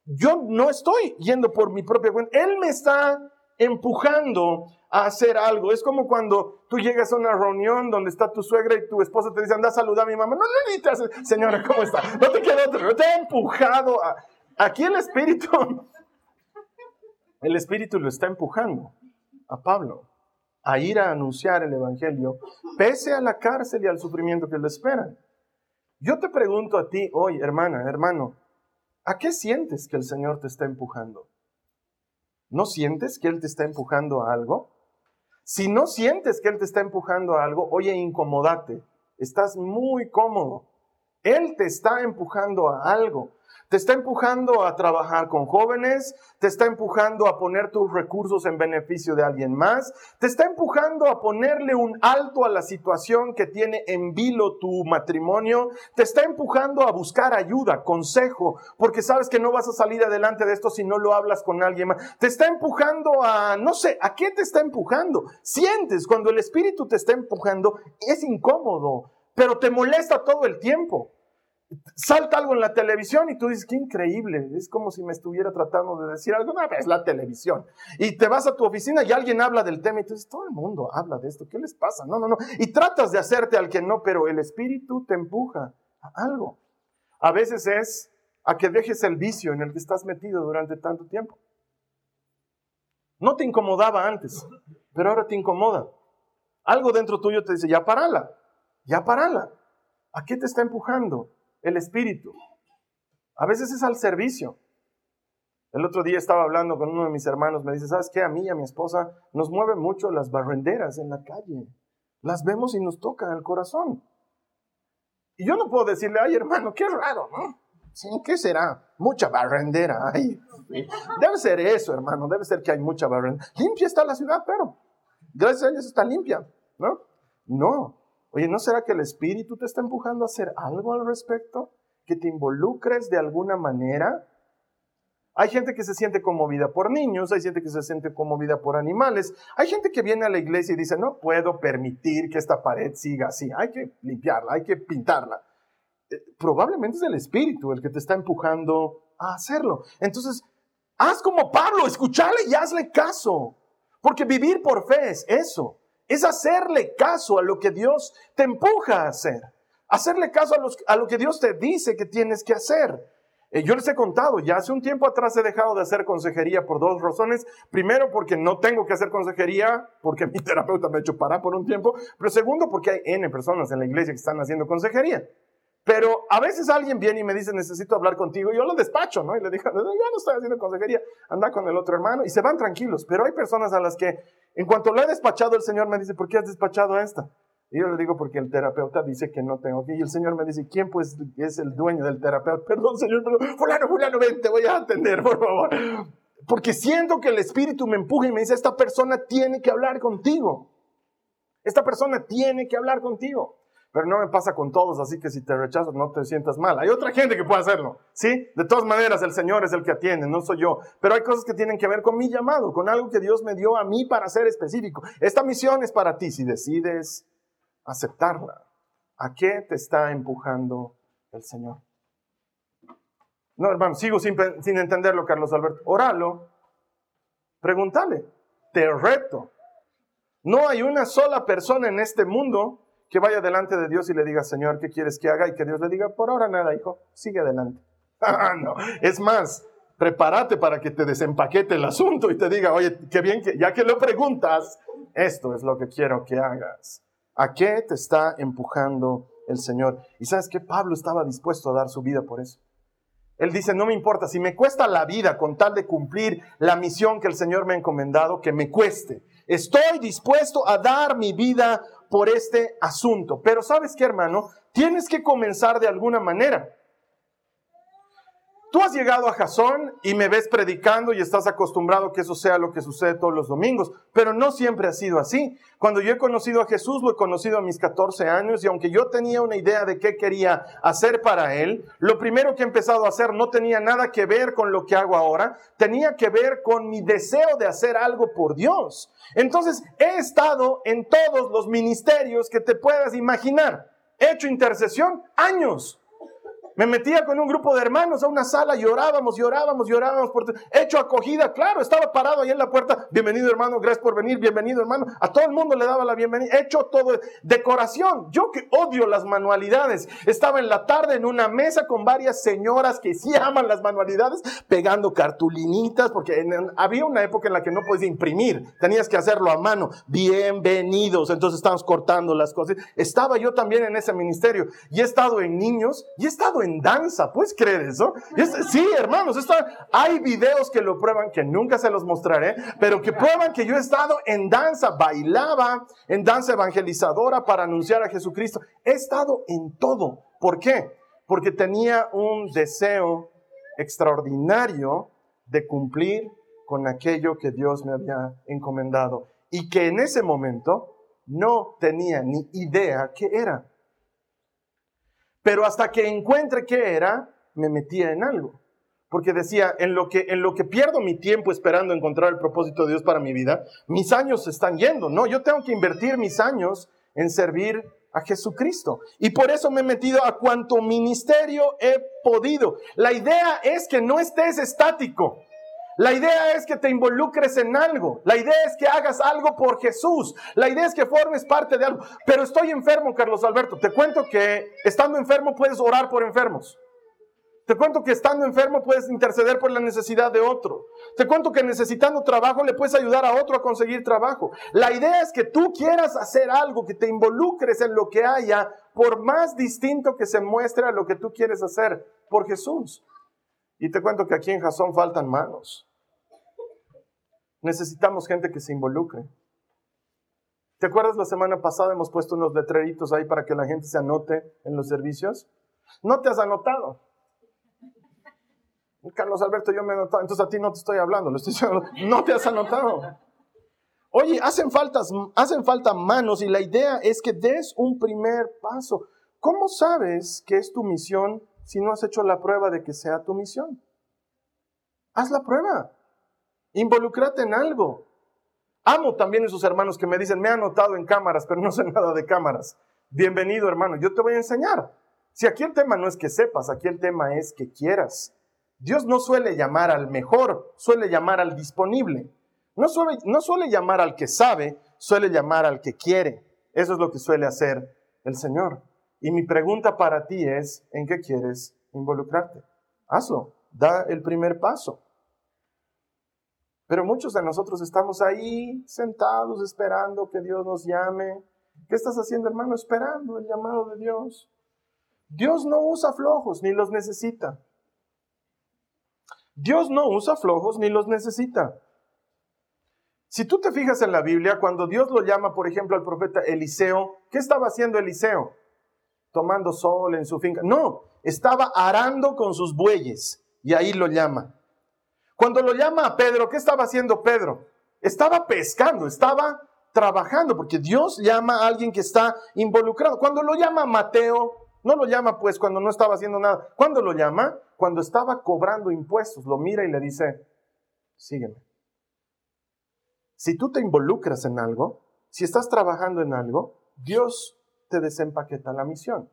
[0.04, 2.38] Yo no estoy yendo por mi propia cuenta.
[2.38, 3.18] Él me está
[3.58, 5.72] empujando a hacer algo.
[5.72, 9.32] Es como cuando tú llegas a una reunión donde está tu suegra y tu esposa
[9.34, 10.36] te dice, anda a saludar a mi mamá.
[10.36, 12.00] No le necesitas, señora, ¿cómo está?
[12.20, 12.86] No te queda otro.
[12.86, 14.04] No te ha empujado.
[14.04, 14.14] A...
[14.56, 15.48] Aquí el Espíritu,
[17.40, 18.92] el Espíritu lo está empujando
[19.48, 20.14] a Pablo
[20.64, 22.38] a ir a anunciar el Evangelio,
[22.78, 25.18] pese a la cárcel y al sufrimiento que le esperan.
[26.00, 28.34] Yo te pregunto a ti hoy, hermana, hermano,
[29.04, 31.28] ¿a qué sientes que el Señor te está empujando?
[32.50, 34.70] ¿No sientes que Él te está empujando a algo?
[35.44, 38.82] Si no sientes que Él te está empujando a algo, oye, incomodate.
[39.18, 40.66] Estás muy cómodo.
[41.24, 43.30] Él te está empujando a algo.
[43.74, 48.58] Te está empujando a trabajar con jóvenes, te está empujando a poner tus recursos en
[48.58, 53.46] beneficio de alguien más, te está empujando a ponerle un alto a la situación que
[53.46, 59.40] tiene en vilo tu matrimonio, te está empujando a buscar ayuda, consejo, porque sabes que
[59.40, 62.16] no vas a salir adelante de esto si no lo hablas con alguien más.
[62.18, 65.24] Te está empujando a, no sé, ¿a qué te está empujando?
[65.42, 71.13] Sientes cuando el espíritu te está empujando, es incómodo, pero te molesta todo el tiempo
[71.94, 75.52] salta algo en la televisión y tú dices, qué increíble, es como si me estuviera
[75.52, 77.64] tratando de decir algo, no, es la televisión.
[77.98, 80.44] Y te vas a tu oficina y alguien habla del tema y tú dices, todo
[80.44, 82.04] el mundo habla de esto, ¿qué les pasa?
[82.06, 82.36] No, no, no.
[82.58, 86.58] Y tratas de hacerte al que no, pero el espíritu te empuja a algo.
[87.20, 88.10] A veces es
[88.44, 91.38] a que dejes el vicio en el que estás metido durante tanto tiempo.
[93.18, 94.46] No te incomodaba antes,
[94.92, 95.88] pero ahora te incomoda.
[96.64, 98.30] Algo dentro tuyo te dice, ya parala,
[98.84, 99.50] ya parala.
[100.12, 101.30] ¿A qué te está empujando?
[101.64, 102.32] El espíritu.
[103.36, 104.58] A veces es al servicio.
[105.72, 108.22] El otro día estaba hablando con uno de mis hermanos, me dice, ¿sabes qué?
[108.22, 111.66] A mí y a mi esposa nos mueven mucho las barrenderas en la calle.
[112.20, 114.04] Las vemos y nos tocan el corazón.
[115.36, 117.58] Y yo no puedo decirle, ay hermano, qué raro, ¿no?
[117.92, 118.86] Sí, ¿qué será?
[118.98, 119.98] Mucha barrendera.
[120.12, 120.38] Ay,
[121.20, 123.44] debe ser eso, hermano, debe ser que hay mucha barrendera.
[123.56, 124.76] Limpia está la ciudad, pero
[125.32, 126.46] gracias a Dios está limpia,
[126.78, 127.00] ¿no?
[127.46, 128.03] No,
[128.34, 131.70] Oye, ¿no será que el Espíritu te está empujando a hacer algo al respecto?
[132.04, 134.26] ¿Que te involucres de alguna manera?
[135.36, 138.76] Hay gente que se siente conmovida por niños, hay gente que se siente conmovida por
[138.76, 142.60] animales, hay gente que viene a la iglesia y dice, no puedo permitir que esta
[142.60, 145.40] pared siga así, hay que limpiarla, hay que pintarla.
[146.10, 149.84] Eh, probablemente es el Espíritu el que te está empujando a hacerlo.
[150.00, 150.42] Entonces,
[150.98, 153.56] haz como Pablo, escúchale y hazle caso,
[154.00, 159.02] porque vivir por fe es eso es hacerle caso a lo que Dios te empuja
[159.02, 159.40] a hacer.
[159.88, 160.54] Hacerle caso
[160.86, 162.98] a, lo que Dios te dice que tienes que hacer.
[163.50, 166.66] Eh, yo les he contado, ya hace un tiempo atrás he dejado de hacer consejería
[166.66, 167.46] por dos razones.
[167.70, 171.54] Primero, porque no tengo que hacer consejería, porque mi terapeuta me ha hecho parar por
[171.54, 171.94] un tiempo.
[172.18, 175.22] Pero segundo, porque hay N personas en la iglesia que están haciendo consejería.
[175.84, 179.22] Pero a veces alguien viene y me dice, necesito hablar contigo, y yo lo despacho,
[179.22, 179.36] ¿no?
[179.36, 182.40] Y le digo, yo no estoy haciendo consejería, anda con el otro hermano, y se
[182.40, 183.04] van tranquilos.
[183.06, 184.18] Pero hay personas a las que,
[184.54, 187.28] en cuanto lo he despachado, el Señor me dice, ¿por qué has despachado a esta?
[187.70, 189.94] Y yo le digo, porque el terapeuta dice que no tengo que.
[189.96, 192.64] Y el Señor me dice, ¿quién pues es el dueño del terapeuta?
[192.68, 193.58] Perdón, Señor, perdón.
[193.58, 195.70] Fulano, fulano, ven, te voy a atender, por favor.
[196.46, 199.98] Porque siento que el Espíritu me empuja y me dice, esta persona tiene que hablar
[199.98, 200.70] contigo.
[201.62, 203.63] Esta persona tiene que hablar contigo
[203.94, 206.76] pero no me pasa con todos, así que si te rechazo no te sientas mal.
[206.80, 208.50] Hay otra gente que puede hacerlo, ¿sí?
[208.56, 210.80] De todas maneras, el Señor es el que atiende, no soy yo.
[211.00, 213.54] Pero hay cosas que tienen que ver con mi llamado, con algo que Dios me
[213.54, 215.04] dio a mí para ser específico.
[215.20, 217.24] Esta misión es para ti, si decides
[217.84, 218.66] aceptarla.
[219.16, 220.96] ¿A qué te está empujando
[221.30, 221.76] el Señor?
[223.54, 225.82] No, hermano, sigo sin, sin entenderlo, Carlos Alberto.
[225.84, 226.48] Oralo,
[227.60, 228.24] pregúntale,
[228.72, 229.52] te reto.
[230.42, 232.80] No hay una sola persona en este mundo
[233.14, 235.46] que vaya delante de Dios y le diga, Señor, ¿qué quieres que haga?
[235.46, 237.80] Y que Dios le diga, por ahora nada, hijo, sigue adelante.
[238.20, 239.64] Ah, no, es más,
[239.98, 243.72] prepárate para que te desempaquete el asunto y te diga, oye, qué bien que, ya
[243.72, 244.80] que lo preguntas,
[245.12, 247.04] esto es lo que quiero que hagas.
[247.36, 250.00] ¿A qué te está empujando el Señor?
[250.18, 252.58] Y sabes que Pablo estaba dispuesto a dar su vida por eso.
[253.36, 256.76] Él dice, no me importa, si me cuesta la vida con tal de cumplir la
[256.76, 259.22] misión que el Señor me ha encomendado, que me cueste.
[259.46, 263.40] Estoy dispuesto a dar mi vida por este asunto.
[263.42, 266.74] Pero sabes qué, hermano, tienes que comenzar de alguna manera.
[268.74, 272.58] Tú has llegado a Jasón y me ves predicando y estás acostumbrado que eso sea
[272.58, 275.56] lo que sucede todos los domingos, pero no siempre ha sido así.
[275.78, 278.90] Cuando yo he conocido a Jesús, lo he conocido a mis 14 años y aunque
[278.90, 283.04] yo tenía una idea de qué quería hacer para Él, lo primero que he empezado
[283.04, 286.62] a hacer no tenía nada que ver con lo que hago ahora, tenía que ver
[286.64, 289.08] con mi deseo de hacer algo por Dios.
[289.36, 293.88] Entonces, he estado en todos los ministerios que te puedas imaginar.
[294.18, 296.00] He hecho intercesión años.
[296.76, 300.30] Me metía con un grupo de hermanos a una sala, llorábamos, llorábamos, llorábamos.
[300.32, 300.44] Por...
[300.72, 303.06] Hecho acogida, claro, estaba parado ahí en la puerta.
[303.12, 305.06] Bienvenido hermano, gracias por venir, bienvenido hermano.
[305.20, 306.58] A todo el mundo le daba la bienvenida.
[306.58, 308.26] Hecho todo, decoración.
[308.32, 310.08] Yo que odio las manualidades.
[310.26, 314.42] Estaba en la tarde en una mesa con varias señoras que sí aman las manualidades,
[314.66, 316.44] pegando cartulinitas, porque
[316.76, 319.90] había una época en la que no podías imprimir, tenías que hacerlo a mano.
[320.08, 321.30] Bienvenidos.
[321.30, 322.76] Entonces estábamos cortando las cosas.
[322.96, 326.80] Estaba yo también en ese ministerio y he estado en niños y he estado en
[326.80, 327.32] danza.
[327.32, 328.14] ¿Puedes creer eso?
[328.70, 329.36] sí, hermanos,
[329.92, 333.76] hay videos que lo prueban, que nunca se los mostraré, pero que prueban que yo
[333.76, 338.60] he estado en danza, bailaba en danza evangelizadora para anunciar a Jesucristo.
[338.84, 340.24] He estado en todo.
[340.40, 340.90] ¿Por qué?
[341.26, 343.30] Porque tenía un deseo
[343.78, 345.10] extraordinario
[345.46, 346.30] de cumplir
[346.66, 350.94] con aquello que Dios me había encomendado y que en ese momento
[351.26, 353.70] no tenía ni idea qué era.
[355.44, 358.60] Pero hasta que encuentre qué era, me metía en algo.
[359.10, 362.82] Porque decía, en lo, que, en lo que pierdo mi tiempo esperando encontrar el propósito
[362.82, 365.08] de Dios para mi vida, mis años se están yendo.
[365.10, 369.00] No, yo tengo que invertir mis años en servir a Jesucristo.
[369.18, 372.78] Y por eso me he metido a cuanto ministerio he podido.
[372.96, 375.43] La idea es que no estés estático.
[375.96, 378.20] La idea es que te involucres en algo.
[378.24, 380.34] La idea es que hagas algo por Jesús.
[380.54, 382.04] La idea es que formes parte de algo.
[382.26, 383.78] Pero estoy enfermo, Carlos Alberto.
[383.78, 386.78] Te cuento que estando enfermo puedes orar por enfermos.
[387.66, 390.84] Te cuento que estando enfermo puedes interceder por la necesidad de otro.
[391.16, 394.50] Te cuento que necesitando trabajo le puedes ayudar a otro a conseguir trabajo.
[394.72, 398.70] La idea es que tú quieras hacer algo, que te involucres en lo que haya,
[398.92, 403.02] por más distinto que se muestre a lo que tú quieres hacer por Jesús.
[403.78, 405.88] Y te cuento que aquí en Jasón faltan manos.
[407.62, 409.28] Necesitamos gente que se involucre.
[410.78, 413.98] ¿Te acuerdas la semana pasada hemos puesto unos letreritos ahí para que la gente se
[413.98, 415.48] anote en los servicios?
[416.02, 417.00] No te has anotado.
[419.14, 422.46] Carlos Alberto, yo me he entonces a ti no te estoy hablando, no te has
[422.46, 423.18] anotado.
[424.10, 429.08] Oye, hacen, faltas, hacen falta manos y la idea es que des un primer paso.
[429.40, 433.22] ¿Cómo sabes que es tu misión si no has hecho la prueba de que sea
[433.22, 433.82] tu misión?
[435.14, 435.92] Haz la prueba.
[436.72, 438.06] Involúcrate en algo.
[438.84, 441.70] Amo también a esos hermanos que me dicen, me he anotado en cámaras, pero no
[441.70, 442.76] sé nada de cámaras.
[443.10, 444.92] Bienvenido, hermano, yo te voy a enseñar.
[445.32, 448.34] Si aquí el tema no es que sepas, aquí el tema es que quieras.
[448.78, 452.30] Dios no suele llamar al mejor, suele llamar al disponible.
[452.76, 456.44] No suele, no suele llamar al que sabe, suele llamar al que quiere.
[456.72, 458.82] Eso es lo que suele hacer el Señor.
[459.24, 462.62] Y mi pregunta para ti es, ¿en qué quieres involucrarte?
[463.08, 465.02] Hazlo, da el primer paso.
[466.86, 471.42] Pero muchos de nosotros estamos ahí sentados esperando que Dios nos llame.
[471.88, 472.74] ¿Qué estás haciendo, hermano?
[472.74, 474.50] Esperando el llamado de Dios.
[475.28, 477.58] Dios no usa flojos ni los necesita.
[479.54, 481.80] Dios no usa flojos ni los necesita.
[483.28, 486.40] Si tú te fijas en la Biblia, cuando Dios lo llama, por ejemplo, al profeta
[486.40, 488.52] Eliseo, ¿qué estaba haciendo Eliseo?
[489.34, 490.60] Tomando sol en su finca.
[490.62, 494.54] No, estaba arando con sus bueyes y ahí lo llama.
[495.34, 497.66] Cuando lo llama a Pedro, ¿qué estaba haciendo Pedro?
[498.00, 499.60] Estaba pescando, estaba
[499.92, 503.18] trabajando, porque Dios llama a alguien que está involucrado.
[503.18, 504.52] Cuando lo llama Mateo,
[504.84, 506.68] no lo llama pues cuando no estaba haciendo nada.
[506.76, 507.58] ¿Cuándo lo llama?
[507.76, 509.44] Cuando estaba cobrando impuestos.
[509.46, 510.46] Lo mira y le dice,
[511.16, 511.56] sígueme.
[513.34, 518.84] Si tú te involucras en algo, si estás trabajando en algo, Dios te desempaqueta la
[518.84, 519.30] misión.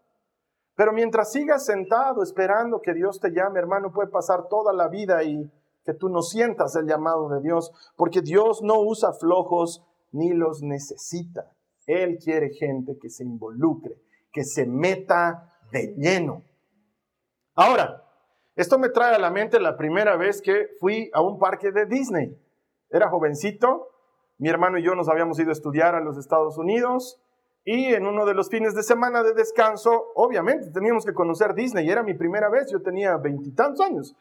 [0.76, 5.24] Pero mientras sigas sentado esperando que Dios te llame, hermano, puede pasar toda la vida
[5.24, 5.52] y
[5.84, 10.62] que tú no sientas el llamado de Dios, porque Dios no usa flojos ni los
[10.62, 11.52] necesita.
[11.88, 13.96] Él quiere gente que se involucre,
[14.32, 16.44] que se meta de lleno.
[17.56, 18.04] Ahora,
[18.56, 21.86] esto me trae a la mente la primera vez que fui a un parque de
[21.86, 22.38] Disney.
[22.90, 23.90] Era jovencito,
[24.38, 27.22] mi hermano y yo nos habíamos ido a estudiar a los Estados Unidos
[27.64, 31.90] y en uno de los fines de semana de descanso, obviamente teníamos que conocer Disney.
[31.90, 34.16] Era mi primera vez, yo tenía veintitantos años.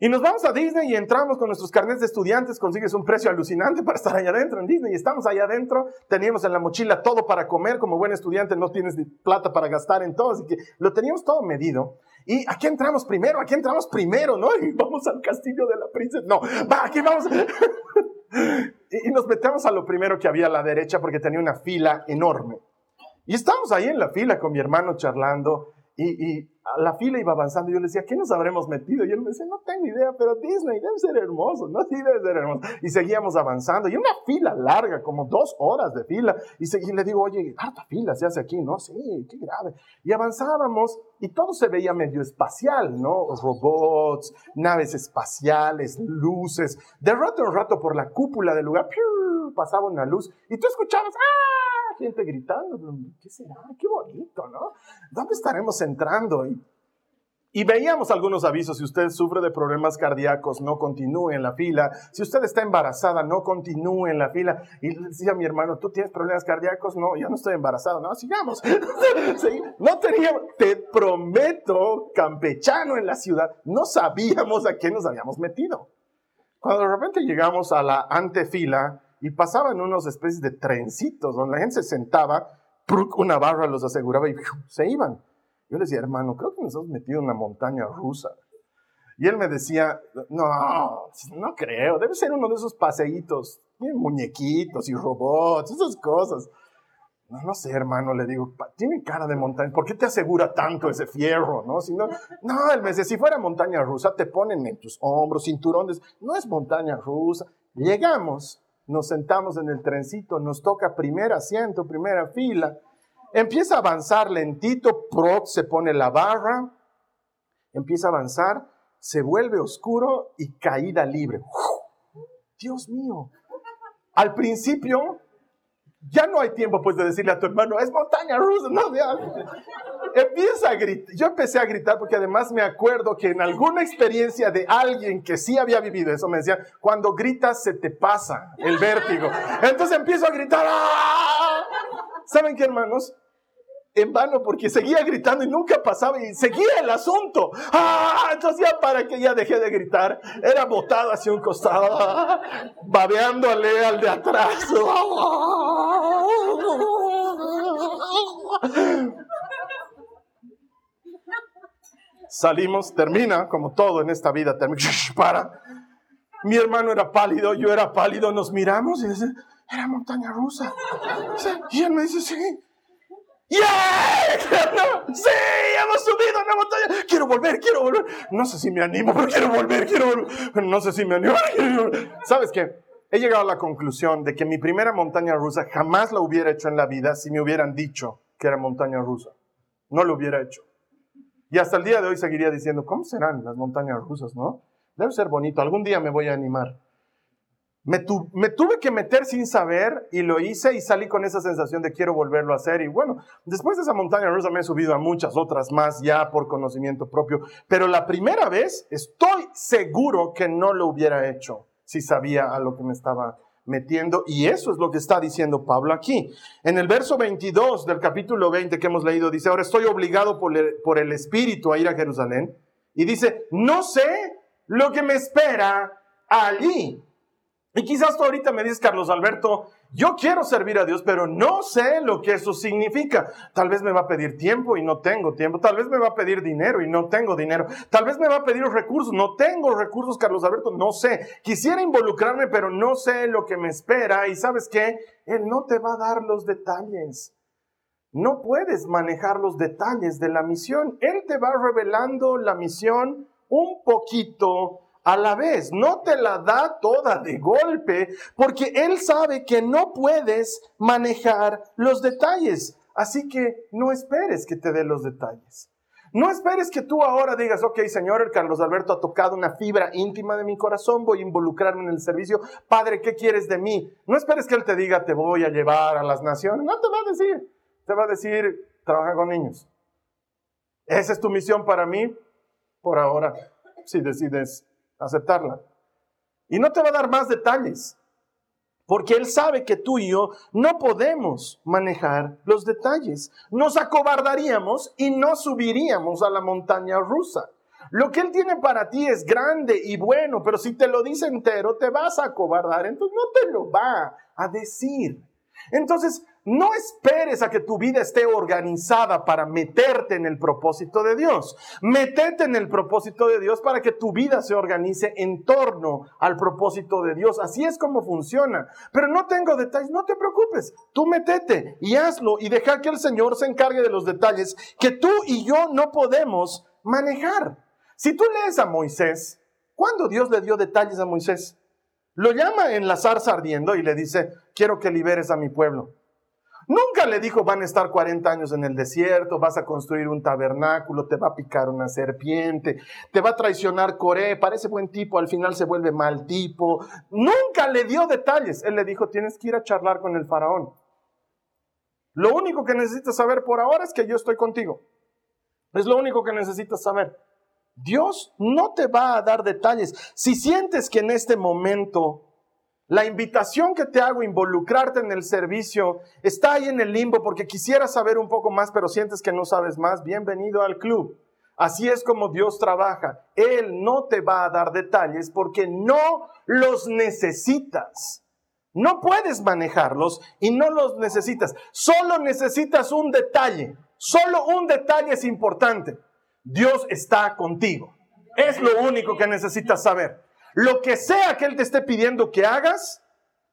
[0.00, 3.30] Y nos vamos a Disney y entramos con nuestros carnets de estudiantes, consigues un precio
[3.30, 4.92] alucinante para estar allá adentro en Disney.
[4.92, 8.70] Y estamos allá adentro, teníamos en la mochila todo para comer, como buen estudiante no
[8.70, 11.96] tienes plata para gastar en todo, así que lo teníamos todo medido.
[12.26, 14.50] Y aquí entramos primero, aquí entramos primero, ¿no?
[14.62, 16.24] Y vamos al castillo de la princesa.
[16.28, 17.24] No, va, aquí vamos.
[18.32, 22.04] y nos metemos a lo primero que había a la derecha porque tenía una fila
[22.08, 22.58] enorme.
[23.26, 27.70] Y estamos ahí en la fila con mi hermano charlando y, la fila iba avanzando
[27.70, 29.02] y yo le decía, ¿qué nos habremos metido?
[29.04, 31.80] Y él me decía, no tengo idea, pero Disney debe ser hermoso, ¿no?
[31.88, 32.60] Sí, debe ser hermoso.
[32.82, 36.36] Y seguíamos avanzando y una fila larga, como dos horas de fila.
[36.58, 38.78] Y, y le digo, oye, harta fila se hace aquí, ¿no?
[38.78, 38.92] Sí,
[39.30, 39.74] qué grave.
[40.04, 43.26] Y avanzábamos y todo se veía medio espacial, ¿no?
[43.42, 46.78] Robots, naves espaciales, luces.
[47.00, 48.88] De rato en rato por la cúpula del lugar,
[49.54, 51.77] pasaba una luz y tú escuchabas, ¡ah!
[51.98, 52.78] Gente gritando,
[53.20, 53.54] ¿qué será?
[53.78, 54.72] Qué bonito, ¿no?
[55.10, 56.46] ¿Dónde estaremos entrando?
[56.46, 56.62] Y,
[57.50, 61.90] y veíamos algunos avisos, si usted sufre de problemas cardíacos, no continúe en la fila.
[62.12, 64.62] Si usted está embarazada, no continúe en la fila.
[64.82, 66.94] Y le decía a mi hermano, ¿tú tienes problemas cardíacos?
[66.96, 68.00] No, yo no estoy embarazado.
[68.00, 68.62] No, sigamos.
[69.78, 75.88] no teníamos, te prometo, campechano en la ciudad, no sabíamos a qué nos habíamos metido.
[76.60, 81.60] Cuando de repente llegamos a la antefila, y pasaban unos especies de trencitos donde la
[81.60, 82.48] gente se sentaba,
[83.16, 84.34] una barra los aseguraba y
[84.66, 85.22] se iban.
[85.68, 88.30] Yo le decía, hermano, creo que nos hemos metido en una montaña rusa.
[89.18, 90.00] Y él me decía,
[90.30, 90.44] no,
[91.36, 96.48] no creo, debe ser uno de esos paseitos, muñequitos y robots, esas cosas.
[97.28, 100.88] No, no sé, hermano, le digo, tiene cara de montaña, ¿por qué te asegura tanto
[100.88, 101.62] ese fierro?
[101.66, 102.08] No, si no,
[102.42, 106.34] no, él me dice, si fuera montaña rusa, te ponen en tus hombros, cinturones, no
[106.36, 107.44] es montaña rusa.
[107.74, 112.76] Llegamos, nos sentamos en el trencito, nos toca primer asiento, primera fila,
[113.32, 116.72] empieza a avanzar lentito, Proc se pone la barra,
[117.72, 118.66] empieza a avanzar,
[118.98, 121.40] se vuelve oscuro y caída libre.
[122.58, 123.30] Dios mío.
[124.14, 125.20] Al principio
[126.10, 128.82] ya no hay tiempo pues de decirle a tu hermano, es montaña rusa, no,
[130.14, 131.14] Empieza a gritar.
[131.14, 135.36] Yo empecé a gritar porque además me acuerdo que en alguna experiencia de alguien que
[135.36, 139.30] sí había vivido eso, me decía, cuando gritas se te pasa el vértigo.
[139.62, 141.64] Entonces empiezo a gritar, ¡Ah!
[142.26, 143.14] ¿saben qué hermanos?
[144.00, 147.50] En vano porque seguía gritando y nunca pasaba y seguía el asunto.
[147.72, 148.30] ¡Ah!
[148.32, 151.98] Entonces ya para que ya dejé de gritar, era botado hacia un costado,
[152.86, 154.68] babeándole al de atrás.
[162.28, 165.50] Salimos, termina, como todo en esta vida, termina, para.
[166.44, 169.26] Mi hermano era pálido, yo era pálido, nos miramos y dice,
[169.70, 170.72] era montaña rusa.
[171.70, 172.64] Y él me dice, sí.
[173.48, 173.58] ¡Yeah!
[175.14, 175.30] ¡Sí!
[175.82, 177.04] ¡Hemos subido una montaña!
[177.08, 178.04] Quiero volver, quiero volver.
[178.30, 180.64] No sé si me animo, pero quiero volver, quiero volver.
[180.64, 181.34] No sé si me animo.
[182.24, 182.76] ¿Sabes qué?
[183.10, 186.68] He llegado a la conclusión de que mi primera montaña rusa jamás la hubiera hecho
[186.68, 189.30] en la vida si me hubieran dicho que era montaña rusa.
[189.88, 190.62] No lo hubiera hecho.
[191.50, 194.62] Y hasta el día de hoy seguiría diciendo, ¿cómo serán las montañas rusas, no?
[194.96, 195.62] Debe ser bonito.
[195.62, 196.78] Algún día me voy a animar.
[197.88, 201.90] Me, tuve que meter sin saber y lo hice y salí con esa sensación de
[201.90, 202.82] quiero volverlo a hacer.
[202.82, 206.30] Y bueno, después de esa montaña rusa me he subido a muchas otras más ya
[206.30, 207.40] por conocimiento propio.
[207.66, 212.76] Pero la primera vez estoy seguro que no lo hubiera hecho si sabía a lo
[212.76, 214.22] que me estaba metiendo.
[214.26, 216.30] Y eso es lo que está diciendo Pablo aquí.
[216.64, 220.54] En el verso 22 del capítulo 20 que hemos leído, dice, ahora estoy obligado por
[220.54, 222.54] el, por el Espíritu a ir a Jerusalén.
[222.94, 224.34] Y dice, no sé
[224.66, 225.90] lo que me espera
[226.28, 227.02] allí
[227.74, 231.62] y quizás tú ahorita me dices, Carlos Alberto, yo quiero servir a Dios, pero no
[231.62, 233.30] sé lo que eso significa.
[233.52, 235.60] Tal vez me va a pedir tiempo y no tengo tiempo.
[235.60, 237.66] Tal vez me va a pedir dinero y no tengo dinero.
[237.90, 239.12] Tal vez me va a pedir recursos.
[239.12, 240.70] No tengo recursos, Carlos Alberto.
[240.70, 241.28] No sé.
[241.42, 244.26] Quisiera involucrarme, pero no sé lo que me espera.
[244.28, 244.98] Y sabes qué?
[245.26, 247.34] Él no te va a dar los detalles.
[248.12, 250.96] No puedes manejar los detalles de la misión.
[251.00, 256.78] Él te va revelando la misión un poquito a la vez, no te la da
[256.82, 262.76] toda de golpe, porque Él sabe que no puedes manejar los detalles.
[262.94, 265.70] Así que no esperes que te dé los detalles.
[266.12, 269.88] No esperes que tú ahora digas, ok, Señor, el Carlos Alberto ha tocado una fibra
[269.94, 272.40] íntima de mi corazón, voy a involucrarme en el servicio.
[272.68, 273.90] Padre, ¿qué quieres de mí?
[274.06, 276.66] No esperes que Él te diga, te voy a llevar a las naciones.
[276.66, 277.50] No te va a decir.
[277.86, 279.66] Te va a decir, trabaja con niños.
[280.84, 282.14] Esa es tu misión para mí
[282.82, 283.32] por ahora,
[283.86, 284.67] si decides
[284.98, 285.60] aceptarla.
[286.48, 287.96] Y no te va a dar más detalles,
[288.86, 293.30] porque Él sabe que tú y yo no podemos manejar los detalles.
[293.50, 297.50] Nos acobardaríamos y no subiríamos a la montaña rusa.
[297.90, 301.26] Lo que Él tiene para ti es grande y bueno, pero si te lo dice
[301.26, 305.22] entero, te vas a acobardar, entonces no te lo va a decir.
[305.72, 311.14] Entonces, no esperes a que tu vida esté organizada para meterte en el propósito de
[311.14, 311.56] Dios.
[311.82, 316.36] Metete en el propósito de Dios para que tu vida se organice en torno al
[316.36, 317.38] propósito de Dios.
[317.38, 318.68] Así es como funciona.
[318.92, 320.72] Pero no tengo detalles, no te preocupes.
[320.92, 324.92] Tú metete y hazlo y deja que el Señor se encargue de los detalles que
[324.92, 327.58] tú y yo no podemos manejar.
[327.96, 329.40] Si tú lees a Moisés,
[329.74, 331.58] ¿cuándo Dios le dio detalles a Moisés?
[332.14, 335.97] Lo llama en la zarza ardiendo y le dice, quiero que liberes a mi pueblo.
[336.68, 340.22] Nunca le dijo, van a estar 40 años en el desierto, vas a construir un
[340.22, 342.78] tabernáculo, te va a picar una serpiente,
[343.10, 346.84] te va a traicionar Coré, parece buen tipo, al final se vuelve mal tipo.
[347.08, 348.62] Nunca le dio detalles.
[348.64, 350.74] Él le dijo, tienes que ir a charlar con el faraón.
[352.12, 354.82] Lo único que necesitas saber por ahora es que yo estoy contigo.
[355.72, 357.16] Es lo único que necesitas saber.
[357.76, 359.94] Dios no te va a dar detalles.
[360.14, 362.27] Si sientes que en este momento
[362.88, 367.46] la invitación que te hago, involucrarte en el servicio, está ahí en el limbo porque
[367.46, 370.02] quisieras saber un poco más, pero sientes que no sabes más.
[370.04, 371.20] Bienvenido al club.
[371.54, 373.26] Así es como Dios trabaja.
[373.36, 378.24] Él no te va a dar detalles porque no los necesitas.
[378.72, 381.54] No puedes manejarlos y no los necesitas.
[381.72, 383.76] Solo necesitas un detalle.
[383.98, 385.98] Solo un detalle es importante.
[386.42, 387.94] Dios está contigo.
[388.36, 390.22] Es lo único que necesitas saber.
[390.58, 393.00] Lo que sea que Él te esté pidiendo que hagas,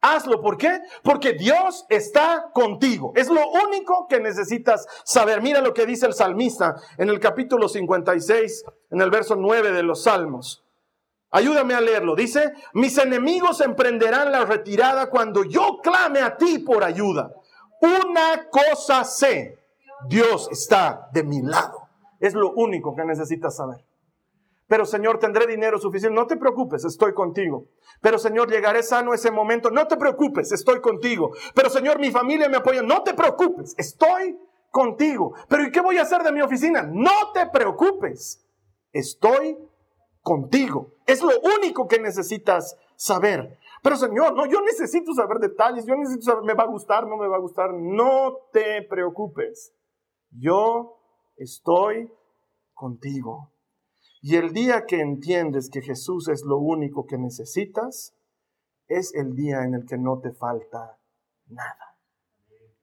[0.01, 0.41] hazlo.
[0.41, 0.81] ¿Por qué?
[1.03, 3.13] Porque Dios está contigo.
[3.15, 5.43] Es lo único que necesitas saber.
[5.43, 9.83] Mira lo que dice el salmista en el capítulo 56, en el verso 9 de
[9.83, 10.65] los Salmos.
[11.29, 12.15] Ayúdame a leerlo.
[12.15, 17.35] Dice, mis enemigos emprenderán la retirada cuando yo clame a ti por ayuda.
[17.81, 19.59] Una cosa sé,
[20.07, 21.87] Dios está de mi lado.
[22.19, 23.84] Es lo único que necesitas saber.
[24.67, 26.15] Pero Señor, tendré dinero suficiente.
[26.15, 27.67] No te preocupes, estoy contigo.
[28.01, 29.69] Pero Señor, llegaré sano ese momento.
[29.69, 31.31] No te preocupes, estoy contigo.
[31.53, 32.81] Pero Señor, mi familia me apoya.
[32.81, 34.37] No te preocupes, estoy
[34.71, 35.33] contigo.
[35.47, 36.83] Pero ¿y qué voy a hacer de mi oficina?
[36.91, 38.43] No te preocupes,
[38.91, 39.57] estoy
[40.21, 40.93] contigo.
[41.05, 43.59] Es lo único que necesitas saber.
[43.83, 45.85] Pero Señor, no, yo necesito saber detalles.
[45.85, 47.05] Yo necesito saber, ¿me va a gustar?
[47.05, 47.71] ¿No me va a gustar?
[47.71, 49.75] No te preocupes.
[50.31, 50.97] Yo
[51.37, 52.11] estoy
[52.73, 53.51] contigo.
[54.27, 58.15] Y el día que entiendes que Jesús es lo único que necesitas,
[58.87, 60.97] es el día en el que no te falta
[61.45, 61.99] nada.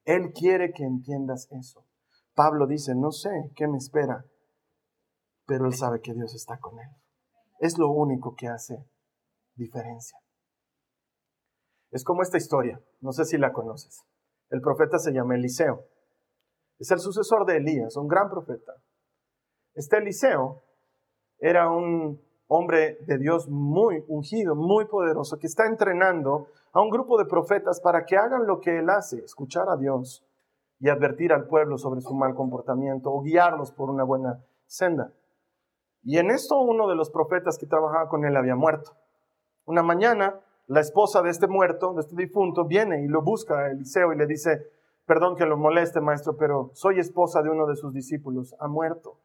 [0.05, 1.85] Él quiere que entiendas eso.
[2.33, 4.23] Pablo dice, no sé qué me espera,
[5.45, 6.89] pero él sabe que Dios está con él.
[7.59, 8.77] Es lo único que hace
[9.55, 10.17] diferencia.
[11.91, 14.05] Es como esta historia, no sé si la conoces.
[14.49, 15.89] El profeta se llama Eliseo.
[16.79, 18.81] Es el sucesor de Elías, un gran profeta.
[19.73, 20.63] Este Eliseo
[21.43, 27.17] era un hombre de Dios muy ungido, muy poderoso, que está entrenando a un grupo
[27.17, 30.25] de profetas para que hagan lo que él hace, escuchar a Dios
[30.79, 35.11] y advertir al pueblo sobre su mal comportamiento o guiarlos por una buena senda.
[36.01, 38.91] Y en esto uno de los profetas que trabajaba con él había muerto.
[39.65, 43.71] Una mañana, la esposa de este muerto, de este difunto, viene y lo busca a
[43.71, 44.65] Eliseo y le dice,
[45.05, 49.17] perdón que lo moleste, maestro, pero soy esposa de uno de sus discípulos, ha muerto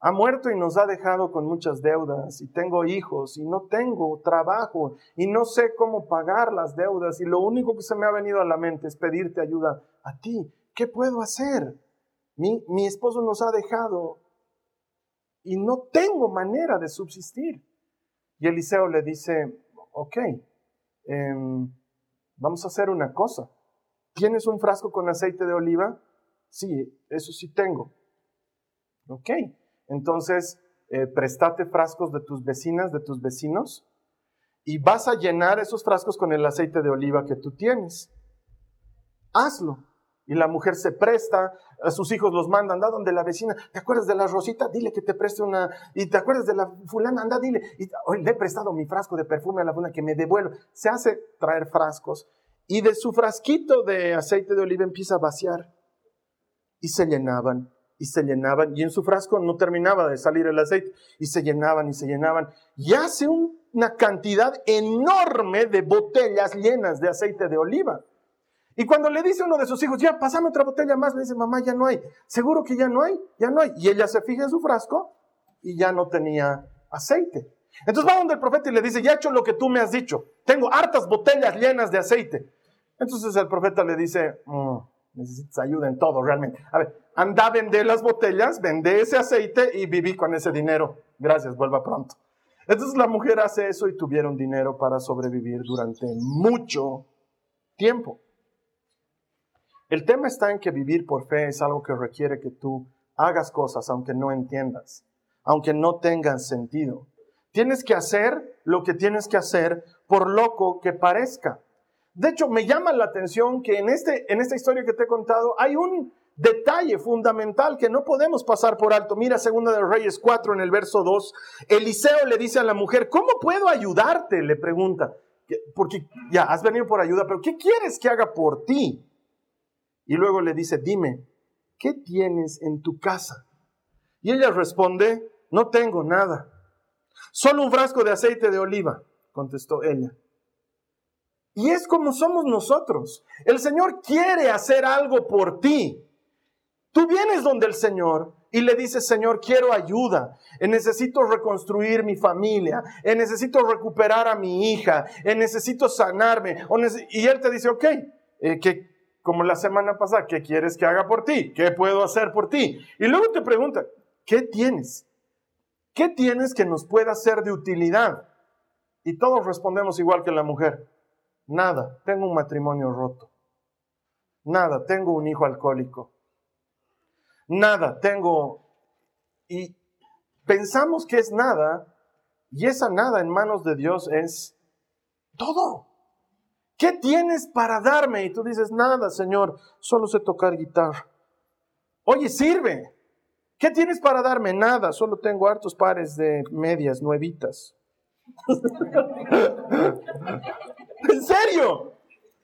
[0.00, 4.20] ha muerto y nos ha dejado con muchas deudas y tengo hijos y no tengo
[4.24, 8.10] trabajo y no sé cómo pagar las deudas y lo único que se me ha
[8.10, 10.50] venido a la mente es pedirte ayuda a ti.
[10.74, 11.78] ¿Qué puedo hacer?
[12.36, 14.20] Mi, mi esposo nos ha dejado
[15.42, 17.62] y no tengo manera de subsistir.
[18.38, 19.32] Y Eliseo le dice,
[19.92, 20.16] ok,
[21.04, 21.70] em,
[22.36, 23.50] vamos a hacer una cosa.
[24.14, 26.02] ¿Tienes un frasco con aceite de oliva?
[26.48, 27.92] Sí, eso sí tengo.
[29.08, 29.28] Ok,
[29.90, 33.86] entonces, eh, prestate frascos de tus vecinas, de tus vecinos,
[34.64, 38.10] y vas a llenar esos frascos con el aceite de oliva que tú tienes.
[39.32, 39.84] Hazlo.
[40.26, 43.80] Y la mujer se presta, a sus hijos los mandan, anda donde la vecina, ¿te
[43.80, 44.68] acuerdas de la Rosita?
[44.68, 48.22] Dile que te preste una, y te acuerdas de la fulana, anda, dile, y hoy
[48.22, 50.56] le he prestado mi frasco de perfume a la fulana que me devuelve.
[50.72, 52.28] Se hace traer frascos
[52.68, 55.74] y de su frasquito de aceite de oliva empieza a vaciar
[56.78, 60.58] y se llenaban y se llenaban, y en su frasco no terminaba de salir el
[60.58, 66.98] aceite, y se llenaban y se llenaban, y hace una cantidad enorme de botellas llenas
[66.98, 68.00] de aceite de oliva.
[68.74, 71.34] Y cuando le dice uno de sus hijos, ya, pasame otra botella más, le dice,
[71.34, 72.00] mamá, ya no hay.
[72.26, 73.20] ¿Seguro que ya no hay?
[73.38, 73.72] Ya no hay.
[73.76, 75.12] Y ella se fija en su frasco
[75.60, 77.52] y ya no tenía aceite.
[77.86, 79.80] Entonces va donde el profeta y le dice, ya he hecho lo que tú me
[79.80, 80.24] has dicho.
[80.46, 82.50] Tengo hartas botellas llenas de aceite.
[82.98, 84.78] Entonces el profeta le dice, mm,
[85.14, 86.58] necesitas ayuda en todo realmente.
[86.72, 90.98] A ver, anda a vender las botellas, vende ese aceite y viví con ese dinero.
[91.18, 92.16] Gracias, vuelva pronto.
[92.66, 97.06] Entonces la mujer hace eso y tuvieron dinero para sobrevivir durante mucho
[97.76, 98.20] tiempo.
[99.88, 102.86] El tema está en que vivir por fe es algo que requiere que tú
[103.16, 105.04] hagas cosas aunque no entiendas,
[105.42, 107.08] aunque no tengan sentido.
[107.50, 111.60] Tienes que hacer lo que tienes que hacer por loco que parezca.
[112.14, 115.06] De hecho, me llama la atención que en, este, en esta historia que te he
[115.06, 119.14] contado hay un detalle fundamental que no podemos pasar por alto.
[119.14, 121.32] Mira, segunda de Reyes 4 en el verso 2,
[121.68, 124.42] Eliseo le dice a la mujer, ¿cómo puedo ayudarte?
[124.42, 125.14] Le pregunta,
[125.74, 129.06] porque ya has venido por ayuda, pero ¿qué quieres que haga por ti?
[130.06, 131.26] Y luego le dice, dime,
[131.78, 133.46] ¿qué tienes en tu casa?
[134.22, 136.50] Y ella responde, no tengo nada,
[137.32, 139.02] solo un frasco de aceite de oliva,
[139.32, 140.12] contestó ella.
[141.54, 143.24] Y es como somos nosotros.
[143.44, 146.04] El Señor quiere hacer algo por ti.
[146.92, 152.16] Tú vienes donde el Señor y le dices, Señor, quiero ayuda, eh, necesito reconstruir mi
[152.16, 156.66] familia, eh, necesito recuperar a mi hija, eh, necesito sanarme.
[157.10, 157.84] Y Él te dice, ok,
[158.60, 158.90] que
[159.22, 161.52] como la semana pasada, ¿qué quieres que haga por ti?
[161.52, 162.80] ¿Qué puedo hacer por ti?
[162.98, 163.84] Y luego te pregunta,
[164.24, 165.06] ¿qué tienes?
[165.94, 168.26] ¿Qué tienes que nos pueda ser de utilidad?
[169.04, 170.88] Y todos respondemos igual que la mujer.
[171.50, 173.28] Nada, tengo un matrimonio roto.
[174.44, 176.12] Nada, tengo un hijo alcohólico.
[177.48, 178.60] nada, tengo...
[179.48, 179.74] Y
[180.46, 181.92] pensamos que es nada,
[182.52, 184.56] y esa nada en manos de Dios es
[185.36, 185.88] todo.
[186.78, 188.24] ¿Qué tienes para darme?
[188.24, 191.04] Y tú dices, nada, Señor, solo sé tocar guitarra.
[192.04, 192.94] Oye, sirve.
[193.58, 194.54] ¿Qué tienes para darme?
[194.54, 197.74] Nada, solo tengo hartos pares de medias nuevitas.
[201.12, 201.94] ¿En serio?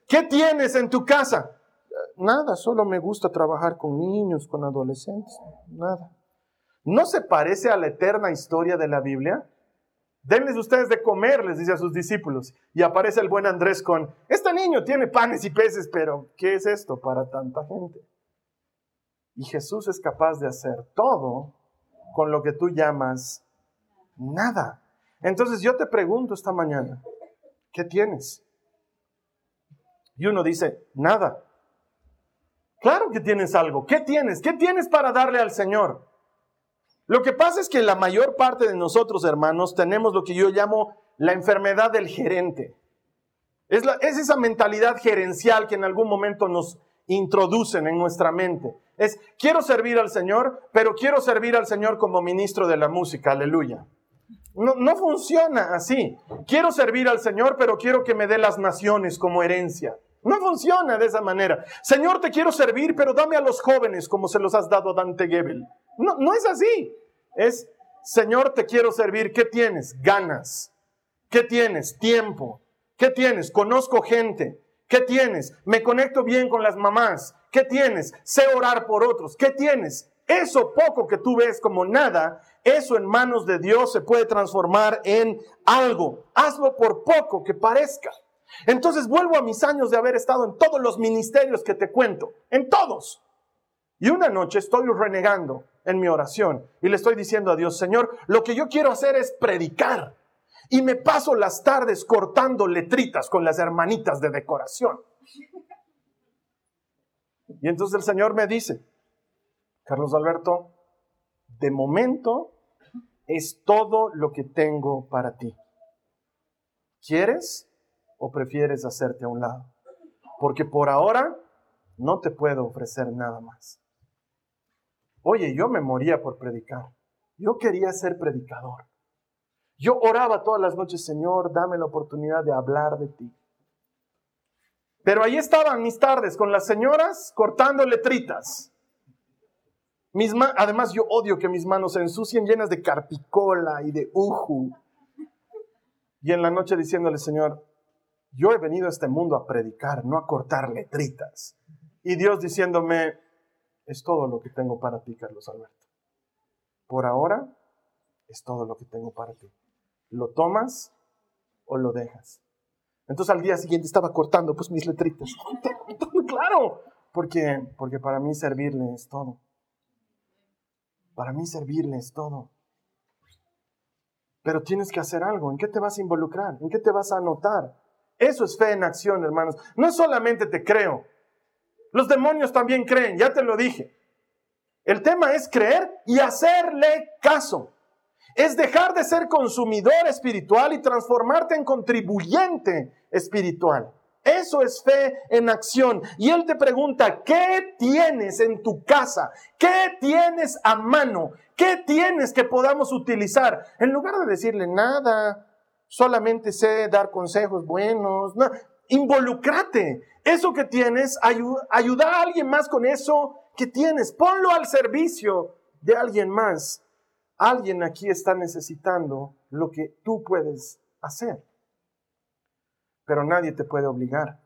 [0.09, 1.51] ¿Qué tienes en tu casa?
[2.17, 5.39] Nada, solo me gusta trabajar con niños, con adolescentes.
[5.69, 6.11] Nada.
[6.85, 9.49] ¿No se parece a la eterna historia de la Biblia?
[10.23, 12.55] Denles ustedes de comer, les dice a sus discípulos.
[12.75, 16.67] Y aparece el buen Andrés con, este niño tiene panes y peces, pero ¿qué es
[16.67, 18.01] esto para tanta gente?
[19.35, 21.55] Y Jesús es capaz de hacer todo
[22.15, 23.45] con lo que tú llamas
[24.17, 24.83] nada.
[25.21, 27.03] Entonces yo te pregunto esta mañana,
[27.73, 28.46] ¿qué tienes?
[30.17, 31.45] Y uno dice, nada.
[32.81, 33.87] Claro que tienes algo.
[33.87, 34.41] ¿Qué tienes?
[34.41, 36.07] ¿Qué tienes para darle al Señor?
[37.07, 40.51] Lo que pasa es que la mayor parte de nosotros, hermanos, tenemos lo que yo
[40.51, 42.75] llamo la enfermedad del gerente.
[43.69, 48.75] Es, es esa mentalidad gerencial que en algún momento nos introducen en nuestra mente.
[48.97, 53.33] Es, quiero servir al Señor, pero quiero servir al Señor como ministro de la música,
[53.33, 53.87] aleluya.
[54.55, 56.17] No, no funciona así.
[56.47, 59.97] Quiero servir al Señor, pero quiero que me dé las naciones como herencia.
[60.27, 61.65] No funciona de esa manera.
[61.83, 64.95] Señor, te quiero servir, pero dame a los jóvenes como se los has dado a
[64.95, 65.63] Dante Gebel.
[65.99, 66.93] No, no es así.
[67.37, 67.71] Es,
[68.03, 69.33] Señor, te quiero servir.
[69.33, 69.95] ¿Qué tienes?
[70.03, 70.73] Ganas.
[71.31, 71.97] ¿Qué tienes?
[72.01, 72.61] Tiempo.
[72.97, 73.53] ¿Qué tienes?
[73.53, 74.61] Conozco gente.
[74.89, 75.55] ¿Qué tienes?
[75.65, 77.37] Me conecto bien con las mamás.
[77.53, 78.13] ¿Qué tienes?
[78.25, 79.37] Sé orar por otros.
[79.37, 80.11] ¿Qué tienes?
[80.27, 85.01] Eso poco que tú ves como nada, eso en manos de Dios se puede transformar
[85.05, 86.25] en algo.
[86.35, 88.11] Hazlo por poco que parezca.
[88.67, 92.33] Entonces vuelvo a mis años de haber estado en todos los ministerios que te cuento,
[92.51, 93.23] en todos.
[93.99, 98.17] Y una noche estoy renegando en mi oración y le estoy diciendo a Dios, Señor,
[98.27, 100.17] lo que yo quiero hacer es predicar.
[100.69, 105.01] Y me paso las tardes cortando letritas con las hermanitas de decoración.
[107.63, 108.85] Y entonces el Señor me dice,
[109.85, 110.73] Carlos Alberto,
[111.61, 112.53] de momento
[113.27, 115.55] es todo lo que tengo para ti.
[117.07, 117.69] ¿Quieres
[118.17, 119.73] o prefieres hacerte a un lado?
[120.39, 121.37] Porque por ahora
[121.97, 123.81] no te puedo ofrecer nada más.
[125.23, 126.87] Oye, yo me moría por predicar.
[127.39, 128.85] Yo quería ser predicador.
[129.79, 133.37] Yo oraba todas las noches, Señor, dame la oportunidad de hablar de ti.
[135.03, 138.73] Pero ahí estaban mis tardes con las señoras cortando letritas.
[140.57, 144.71] Además, yo odio que mis manos se ensucien llenas de carpicola y de uju.
[146.23, 147.63] Y en la noche diciéndole, Señor,
[148.37, 151.57] yo he venido a este mundo a predicar, no a cortar letritas.
[152.03, 153.19] Y Dios diciéndome,
[153.87, 155.75] es todo lo que tengo para ti, Carlos Alberto.
[156.87, 157.49] Por ahora,
[158.29, 159.53] es todo lo que tengo para ti.
[160.11, 160.93] ¿Lo tomas
[161.65, 162.41] o lo dejas?
[163.09, 165.31] Entonces al día siguiente estaba cortando pues mis letritas.
[166.27, 166.83] claro,
[167.13, 169.41] porque, porque para mí servirle es todo.
[171.15, 172.51] Para mí servirle es todo.
[174.43, 175.51] Pero tienes que hacer algo.
[175.51, 176.59] ¿En qué te vas a involucrar?
[176.61, 177.75] ¿En qué te vas a anotar?
[178.19, 179.57] Eso es fe en acción, hermanos.
[179.77, 181.05] No solamente te creo.
[181.93, 183.97] Los demonios también creen, ya te lo dije.
[184.85, 187.73] El tema es creer y hacerle caso.
[188.35, 193.91] Es dejar de ser consumidor espiritual y transformarte en contribuyente espiritual.
[194.23, 196.03] Eso es fe en acción.
[196.19, 199.31] Y Él te pregunta, ¿qué tienes en tu casa?
[199.57, 201.31] ¿Qué tienes a mano?
[201.55, 203.65] ¿Qué tienes que podamos utilizar?
[203.79, 205.47] En lugar de decirle nada,
[205.89, 208.35] solamente sé dar consejos buenos.
[208.37, 208.51] No,
[208.89, 210.03] involucrate.
[210.25, 214.13] Eso que tienes, ayuda, ayuda a alguien más con eso que tienes.
[214.13, 216.83] Ponlo al servicio de alguien más.
[217.39, 221.45] Alguien aquí está necesitando lo que tú puedes hacer.
[223.05, 224.41] Pero nadie te puede obligar.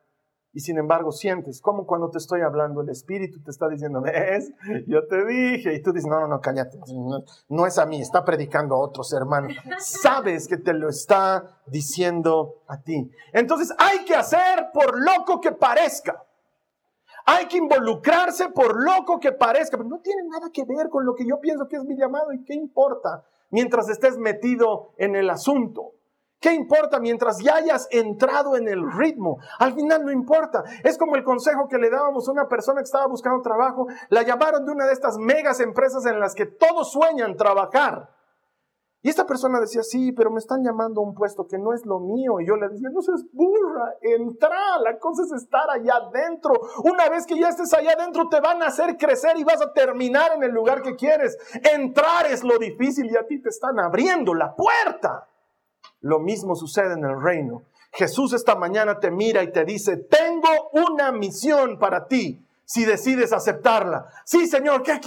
[0.52, 4.52] Y sin embargo sientes, como cuando te estoy hablando, el Espíritu te está diciendo, ves,
[4.88, 6.76] yo te dije, y tú dices, no, no, no, cállate,
[7.48, 9.52] no, es a mí, está predicando a otros hermanos.
[9.78, 13.10] Sabes que te lo está diciendo a ti.
[13.32, 16.24] Entonces hay que hacer por loco que parezca.
[17.26, 21.14] Hay que involucrarse por loco que parezca, pero no tiene nada que ver con lo
[21.14, 25.30] que yo pienso que es mi llamado y qué importa mientras estés metido en el
[25.30, 25.92] asunto.
[26.40, 29.38] ¿Qué importa mientras ya hayas entrado en el ritmo?
[29.58, 30.64] Al final no importa.
[30.82, 33.86] Es como el consejo que le dábamos a una persona que estaba buscando trabajo.
[34.08, 38.08] La llamaron de una de estas megas empresas en las que todos sueñan trabajar.
[39.02, 41.84] Y esta persona decía, sí, pero me están llamando a un puesto que no es
[41.84, 42.40] lo mío.
[42.40, 46.52] Y yo le decía, no seas burra, entra, la cosa es estar allá adentro.
[46.84, 49.72] Una vez que ya estés allá adentro, te van a hacer crecer y vas a
[49.72, 51.36] terminar en el lugar que quieres.
[51.72, 55.29] Entrar es lo difícil y a ti te están abriendo la puerta.
[56.00, 57.62] Lo mismo sucede en el reino.
[57.92, 63.32] Jesús esta mañana te mira y te dice, tengo una misión para ti si decides
[63.32, 64.06] aceptarla.
[64.24, 65.00] Sí, Señor, ¿qué,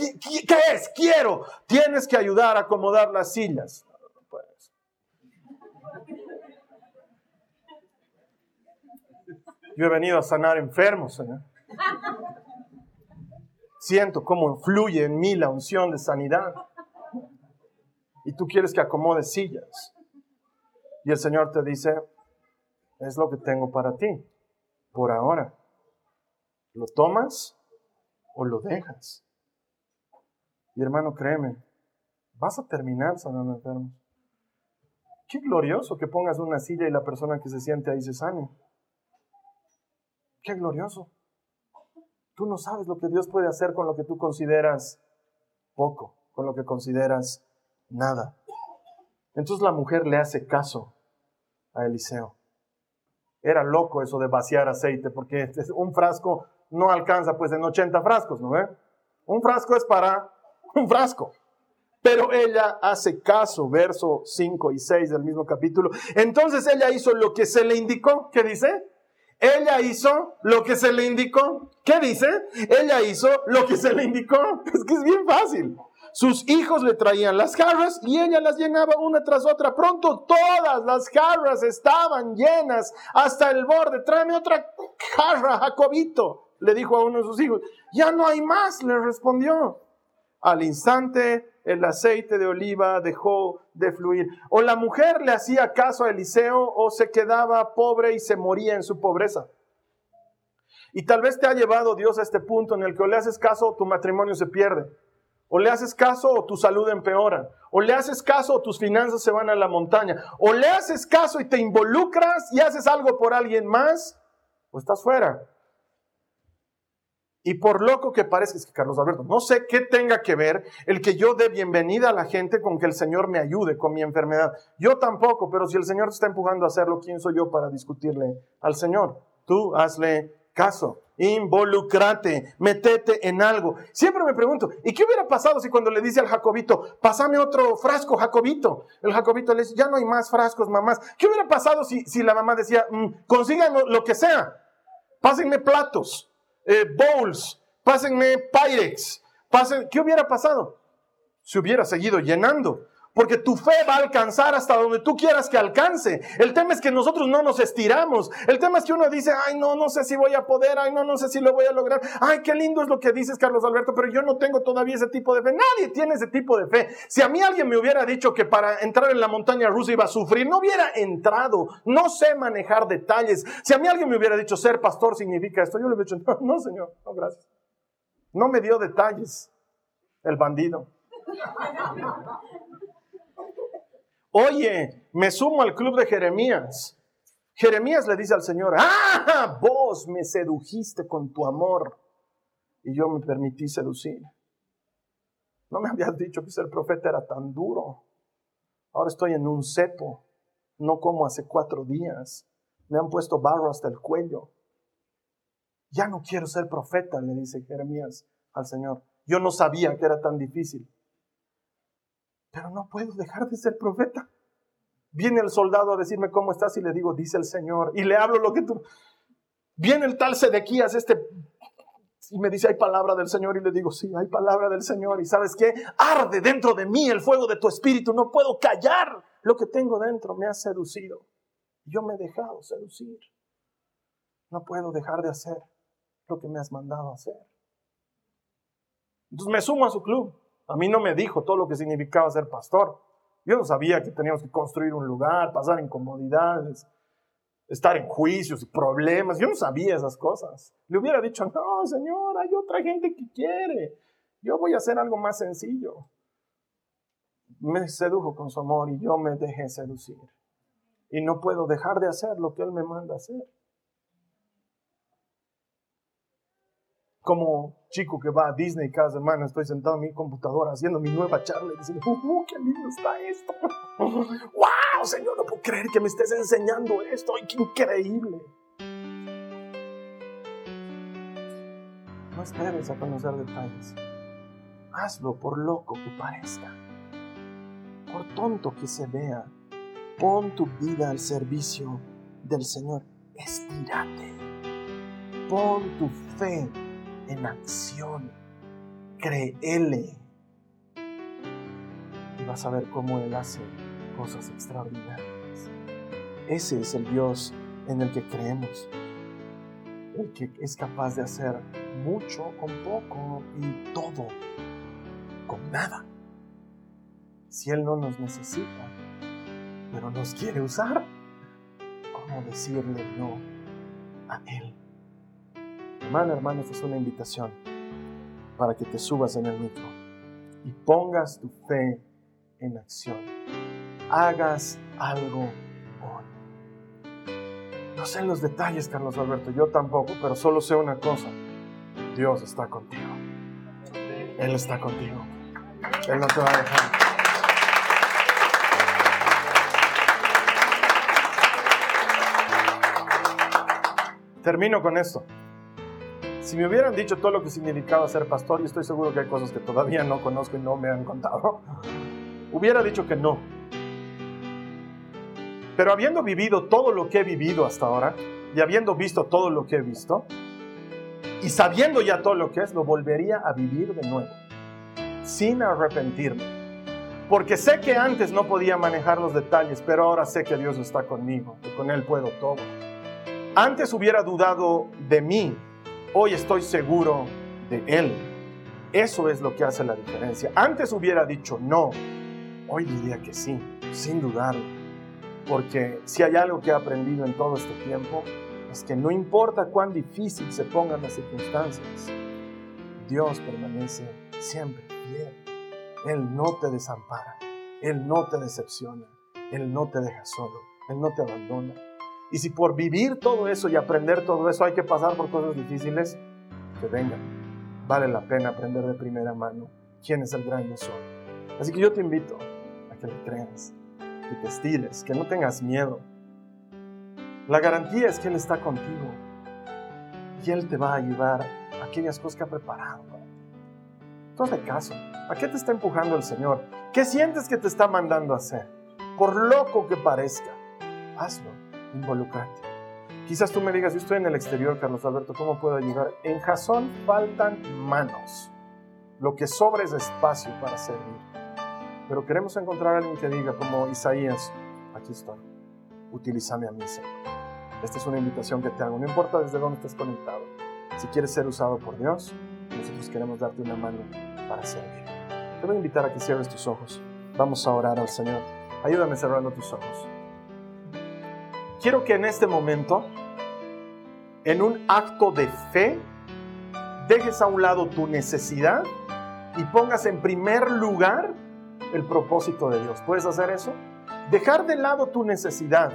[0.74, 0.90] es?
[0.94, 1.46] Quiero.
[1.66, 3.86] Tienes que ayudar a acomodar las sillas.
[9.78, 11.40] Yo he venido a sanar enfermos, Señor.
[13.80, 16.54] Siento cómo fluye en mí la unción de sanidad.
[18.26, 19.94] Y tú quieres que acomode sillas.
[21.06, 21.94] Y el Señor te dice,
[23.00, 24.26] es lo que tengo para ti,
[24.92, 25.54] por ahora.
[26.74, 27.58] ¿Lo tomas
[28.36, 29.26] o lo dejas?
[30.76, 31.62] Y hermano, créeme,
[32.36, 33.92] vas a terminar sanando enfermos.
[35.28, 38.50] Qué glorioso que pongas una silla y la persona que se siente ahí se sane.
[40.42, 41.10] Qué glorioso.
[42.36, 45.00] Tú no sabes lo que Dios puede hacer con lo que tú consideras
[45.76, 47.46] poco, con lo que consideras
[47.90, 48.36] nada.
[49.36, 50.93] Entonces la mujer le hace caso
[51.74, 52.36] a Eliseo.
[53.42, 58.40] Era loco eso de vaciar aceite, porque un frasco no alcanza pues en 80 frascos,
[58.40, 58.68] ¿no ve?
[59.26, 60.30] Un frasco es para
[60.76, 61.32] un frasco.
[62.02, 65.90] Pero ella hace caso, verso 5 y 6 del mismo capítulo.
[66.16, 68.30] Entonces ella hizo lo que se le indicó.
[68.32, 68.84] ¿Qué dice?
[69.40, 71.72] Ella hizo lo que se le indicó.
[71.86, 72.28] ¿Qué dice?
[72.70, 74.38] Ella hizo lo que se le indicó.
[74.74, 75.78] Es que es bien fácil.
[76.14, 79.74] Sus hijos le traían las jarras y ella las llenaba una tras otra.
[79.74, 84.02] Pronto todas las jarras estaban llenas hasta el borde.
[84.02, 84.74] Tráeme otra
[85.16, 87.62] jarra, Jacobito, le dijo a uno de sus hijos.
[87.94, 89.80] Ya no hay más, le respondió.
[90.40, 94.28] Al instante el aceite de oliva dejó de fluir.
[94.52, 98.76] O la mujer le hacía caso a Eliseo o se quedaba pobre y se moría
[98.76, 99.48] en su pobreza.
[100.92, 103.16] Y tal vez te ha llevado Dios a este punto en el que o le
[103.16, 104.86] haces caso tu matrimonio se pierde
[105.56, 107.48] o le haces caso o tu salud empeora.
[107.70, 110.16] O le haces caso o tus finanzas se van a la montaña.
[110.40, 114.20] O le haces caso y te involucras y haces algo por alguien más.
[114.72, 115.48] O estás fuera.
[117.44, 120.64] Y por loco que parezca, es que Carlos Alberto, no sé qué tenga que ver
[120.88, 123.94] el que yo dé bienvenida a la gente con que el Señor me ayude con
[123.94, 124.54] mi enfermedad.
[124.80, 127.70] Yo tampoco, pero si el Señor te está empujando a hacerlo, ¿quién soy yo para
[127.70, 129.22] discutirle al Señor?
[129.46, 133.76] Tú hazle caso involucrate, metete en algo.
[133.92, 137.78] Siempre me pregunto, ¿y qué hubiera pasado si cuando le dice al Jacobito, pásame otro
[137.78, 138.88] frasco, Jacobito?
[139.02, 141.00] El Jacobito le dice, ya no hay más frascos, mamás.
[141.18, 144.56] ¿Qué hubiera pasado si, si la mamá decía, mm, consigan lo, que sea?
[145.22, 146.32] Pásenme platos,
[146.66, 149.88] eh, bowls, pásenme Pyrex, pasen...
[149.90, 150.80] ¿Qué hubiera pasado?
[151.42, 155.58] Se hubiera seguido llenando porque tu fe va a alcanzar hasta donde tú quieras que
[155.58, 156.22] alcance.
[156.40, 158.32] El tema es que nosotros no nos estiramos.
[158.48, 160.92] El tema es que uno dice, ay, no, no sé si voy a poder, ay,
[160.92, 162.02] no, no sé si lo voy a lograr.
[162.20, 165.08] Ay, qué lindo es lo que dices, Carlos Alberto, pero yo no tengo todavía ese
[165.08, 165.52] tipo de fe.
[165.52, 166.90] Nadie tiene ese tipo de fe.
[167.08, 170.06] Si a mí alguien me hubiera dicho que para entrar en la montaña rusa iba
[170.06, 171.68] a sufrir, no hubiera entrado.
[171.86, 173.46] No sé manejar detalles.
[173.64, 176.18] Si a mí alguien me hubiera dicho ser pastor significa esto, yo le hubiera dicho,
[176.26, 177.48] no, no, señor, no, gracias.
[178.34, 179.52] No me dio detalles
[180.24, 180.88] el bandido.
[184.36, 186.98] Oye, me sumo al club de Jeremías.
[187.54, 192.00] Jeremías le dice al Señor, ah, vos me sedujiste con tu amor
[192.82, 194.24] y yo me permití seducir.
[195.70, 198.06] No me habías dicho que ser profeta era tan duro.
[198.92, 200.26] Ahora estoy en un cepo,
[200.80, 202.48] no como hace cuatro días.
[202.90, 204.52] Me han puesto barro hasta el cuello.
[205.92, 209.04] Ya no quiero ser profeta, le dice Jeremías al Señor.
[209.28, 210.90] Yo no sabía que era tan difícil
[212.54, 214.30] pero no puedo dejar de ser profeta.
[215.12, 218.16] Viene el soldado a decirme cómo estás y le digo, dice el Señor, y le
[218.16, 218.82] hablo lo que tú...
[219.76, 221.20] Viene el tal Sedequías, este,
[222.30, 225.20] y me dice, hay palabra del Señor, y le digo, sí, hay palabra del Señor,
[225.20, 229.24] y sabes qué, arde dentro de mí el fuego de tu espíritu, no puedo callar
[229.42, 231.26] lo que tengo dentro, me ha seducido.
[231.86, 233.18] Yo me he dejado seducir.
[234.52, 235.58] No puedo dejar de hacer
[236.28, 237.36] lo que me has mandado hacer.
[239.32, 240.43] Entonces me sumo a su club.
[240.68, 243.00] A mí no me dijo todo lo que significaba ser pastor.
[243.46, 246.88] Yo no sabía que teníamos que construir un lugar, pasar incomodidades,
[247.68, 249.40] estar en juicios y problemas.
[249.40, 250.74] Yo no sabía esas cosas.
[250.88, 254.00] Le hubiera dicho, no, señor, hay otra gente que quiere.
[254.42, 256.10] Yo voy a hacer algo más sencillo.
[257.60, 260.18] Me sedujo con su amor y yo me dejé seducir.
[261.10, 263.44] Y no puedo dejar de hacer lo que Él me manda hacer.
[267.24, 271.10] Como chico que va a Disney cada semana, estoy sentado en mi computadora haciendo mi
[271.10, 273.54] nueva charla y diciendo, ¡uh, qué lindo está esto!
[273.98, 277.32] ¡Wow, Señor, no puedo creer que me estés enseñando esto!
[277.40, 278.42] ¡Ay, qué increíble!
[282.36, 283.96] No esperes a conocer detalles.
[284.92, 286.76] Hazlo por loco que parezca,
[288.12, 289.46] por tonto que se vea.
[290.20, 292.02] Pon tu vida al servicio
[292.44, 293.04] del Señor.
[293.36, 294.34] Estírate.
[295.50, 296.70] Pon tu fe
[297.28, 298.32] en acción.
[299.18, 300.18] Créele.
[302.40, 303.62] Y vas a ver cómo Él hace
[304.18, 305.70] cosas extraordinarias.
[306.48, 307.54] Ese es el Dios
[307.88, 308.90] en el que creemos.
[310.18, 311.60] El que es capaz de hacer
[312.04, 314.28] mucho con poco y todo
[315.48, 316.06] con nada.
[317.50, 318.90] Si Él no nos necesita,
[319.92, 321.06] pero nos quiere usar,
[322.12, 323.38] ¿cómo decirle no
[324.28, 324.83] a Él?
[326.14, 327.52] Hermano, hermano, esta es una invitación
[328.56, 329.84] para que te subas en el micro
[330.64, 332.00] y pongas tu fe
[332.60, 333.18] en acción.
[334.12, 335.50] Hagas algo
[336.04, 336.24] hoy.
[337.98, 341.30] No sé los detalles, Carlos Alberto, yo tampoco, pero solo sé una cosa.
[342.16, 343.10] Dios está contigo.
[344.38, 345.18] Él está contigo.
[346.08, 346.92] Él no te va a dejar.
[354.44, 355.26] Termino con esto.
[356.44, 359.28] Si me hubieran dicho todo lo que significaba ser pastor, y estoy seguro que hay
[359.28, 361.62] cosas que todavía no conozco y no me han contado,
[362.52, 363.38] hubiera dicho que no.
[365.78, 368.14] Pero habiendo vivido todo lo que he vivido hasta ahora,
[368.54, 370.26] y habiendo visto todo lo que he visto,
[371.42, 374.30] y sabiendo ya todo lo que es, lo volvería a vivir de nuevo,
[375.24, 376.44] sin arrepentirme.
[377.30, 381.04] Porque sé que antes no podía manejar los detalles, pero ahora sé que Dios está
[381.04, 382.58] conmigo, que con Él puedo todo.
[383.56, 385.56] Antes hubiera dudado de mí,
[386.16, 387.26] Hoy estoy seguro
[387.72, 388.14] de Él.
[388.92, 390.52] Eso es lo que hace la diferencia.
[390.54, 391.90] Antes hubiera dicho no,
[392.68, 393.60] hoy diría que sí,
[393.94, 394.62] sin dudarlo.
[395.50, 398.24] Porque si hay algo que he aprendido en todo este tiempo,
[398.72, 402.12] es que no importa cuán difícil se pongan las circunstancias,
[403.10, 404.08] Dios permanece
[404.38, 405.34] siempre fiel.
[406.06, 407.38] Él no te desampara,
[407.82, 409.08] Él no te decepciona,
[409.52, 410.60] Él no te deja solo,
[410.90, 411.74] Él no te abandona.
[412.34, 415.56] Y si por vivir todo eso y aprender todo eso hay que pasar por cosas
[415.56, 416.18] difíciles,
[416.82, 417.20] que vengan.
[417.88, 419.70] Vale la pena aprender de primera mano
[420.04, 420.96] quién es el gran yo soy.
[421.60, 422.40] Así que yo te invito
[422.92, 426.00] a que le creas, que te estires, que no tengas miedo.
[427.48, 429.12] La garantía es que Él está contigo
[430.44, 431.46] y Él te va a ayudar
[431.80, 434.58] a aquellas cosas que ha preparado para ti.
[434.58, 434.96] de caso.
[435.30, 436.64] ¿A qué te está empujando el Señor?
[436.94, 438.68] ¿Qué sientes que te está mandando a hacer?
[439.20, 440.50] Por loco que parezca,
[441.16, 441.63] hazlo
[441.94, 442.62] involucrarte.
[443.28, 446.14] Quizás tú me digas, yo estoy en el exterior, Carlos Alberto, ¿cómo puedo ayudar?
[446.24, 448.52] En Jason faltan manos.
[449.20, 451.22] Lo que sobra es espacio para servir.
[452.10, 454.52] Pero queremos encontrar a alguien que diga, como Isaías,
[454.94, 455.40] aquí estoy,
[456.12, 457.10] utilízame a mí, Señor.
[457.82, 460.42] Esta es una invitación que te hago, no importa desde dónde estés conectado.
[460.98, 462.36] Si quieres ser usado por Dios,
[462.78, 464.00] nosotros queremos darte una mano
[464.50, 465.06] para servir.
[465.62, 467.02] Te voy a invitar a que cierres tus ojos.
[467.38, 468.42] Vamos a orar al Señor.
[468.84, 470.13] Ayúdame cerrando tus ojos
[471.84, 473.06] quiero que en este momento,
[474.46, 476.00] en un acto de fe,
[477.10, 478.84] dejes a un lado tu necesidad
[479.58, 481.34] y pongas en primer lugar
[481.94, 483.04] el propósito de Dios.
[483.06, 483.74] ¿Puedes hacer eso?
[484.32, 485.92] Dejar de lado tu necesidad,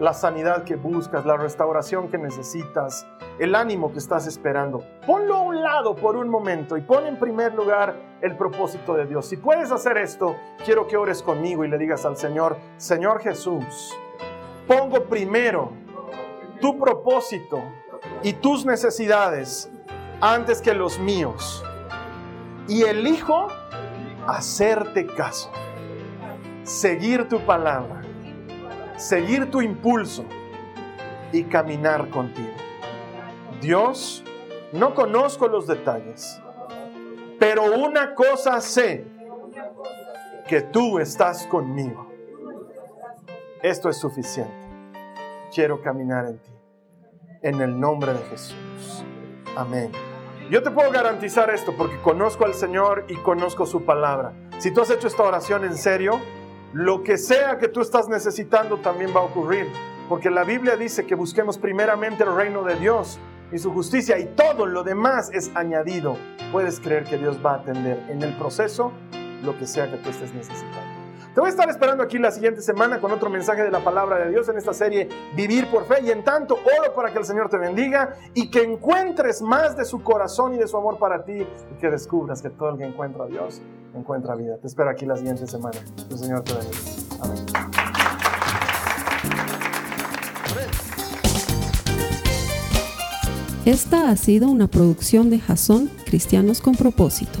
[0.00, 3.06] la sanidad que buscas, la restauración que necesitas,
[3.38, 4.82] el ánimo que estás esperando.
[5.06, 9.04] Ponlo a un lado por un momento y pon en primer lugar el propósito de
[9.04, 9.26] Dios.
[9.26, 10.34] Si puedes hacer esto,
[10.64, 13.94] quiero que ores conmigo y le digas al Señor, Señor Jesús,
[14.66, 15.72] pongo primero
[16.60, 17.62] tu propósito
[18.22, 19.70] y tus necesidades
[20.20, 21.62] antes que los míos.
[22.66, 23.48] Y elijo
[24.26, 25.50] hacerte caso,
[26.62, 28.00] seguir tu palabra,
[28.96, 30.24] seguir tu impulso
[31.32, 32.54] y caminar contigo.
[33.60, 34.24] Dios,
[34.72, 36.40] no conozco los detalles,
[37.38, 39.06] pero una cosa sé,
[40.48, 42.13] que tú estás conmigo
[43.64, 44.52] esto es suficiente.
[45.52, 46.52] Quiero caminar en ti.
[47.40, 49.04] En el nombre de Jesús.
[49.56, 49.90] Amén.
[50.50, 54.34] Yo te puedo garantizar esto porque conozco al Señor y conozco su palabra.
[54.58, 56.20] Si tú has hecho esta oración en serio,
[56.74, 59.66] lo que sea que tú estás necesitando también va a ocurrir.
[60.10, 63.18] Porque la Biblia dice que busquemos primeramente el reino de Dios
[63.50, 66.18] y su justicia y todo lo demás es añadido.
[66.52, 68.92] Puedes creer que Dios va a atender en el proceso
[69.42, 70.83] lo que sea que tú estés necesitando.
[71.34, 74.18] Te voy a estar esperando aquí la siguiente semana con otro mensaje de la palabra
[74.18, 75.96] de Dios en esta serie Vivir por Fe.
[76.04, 79.84] Y en tanto, oro para que el Señor te bendiga y que encuentres más de
[79.84, 82.84] su corazón y de su amor para ti y que descubras que todo el que
[82.84, 83.60] encuentra a Dios
[83.96, 84.58] encuentra vida.
[84.58, 85.80] Te espero aquí la siguiente semana.
[86.08, 86.78] El Señor te bendiga.
[87.20, 87.44] Amén.
[93.64, 97.40] Esta ha sido una producción de Jason Cristianos con Propósito.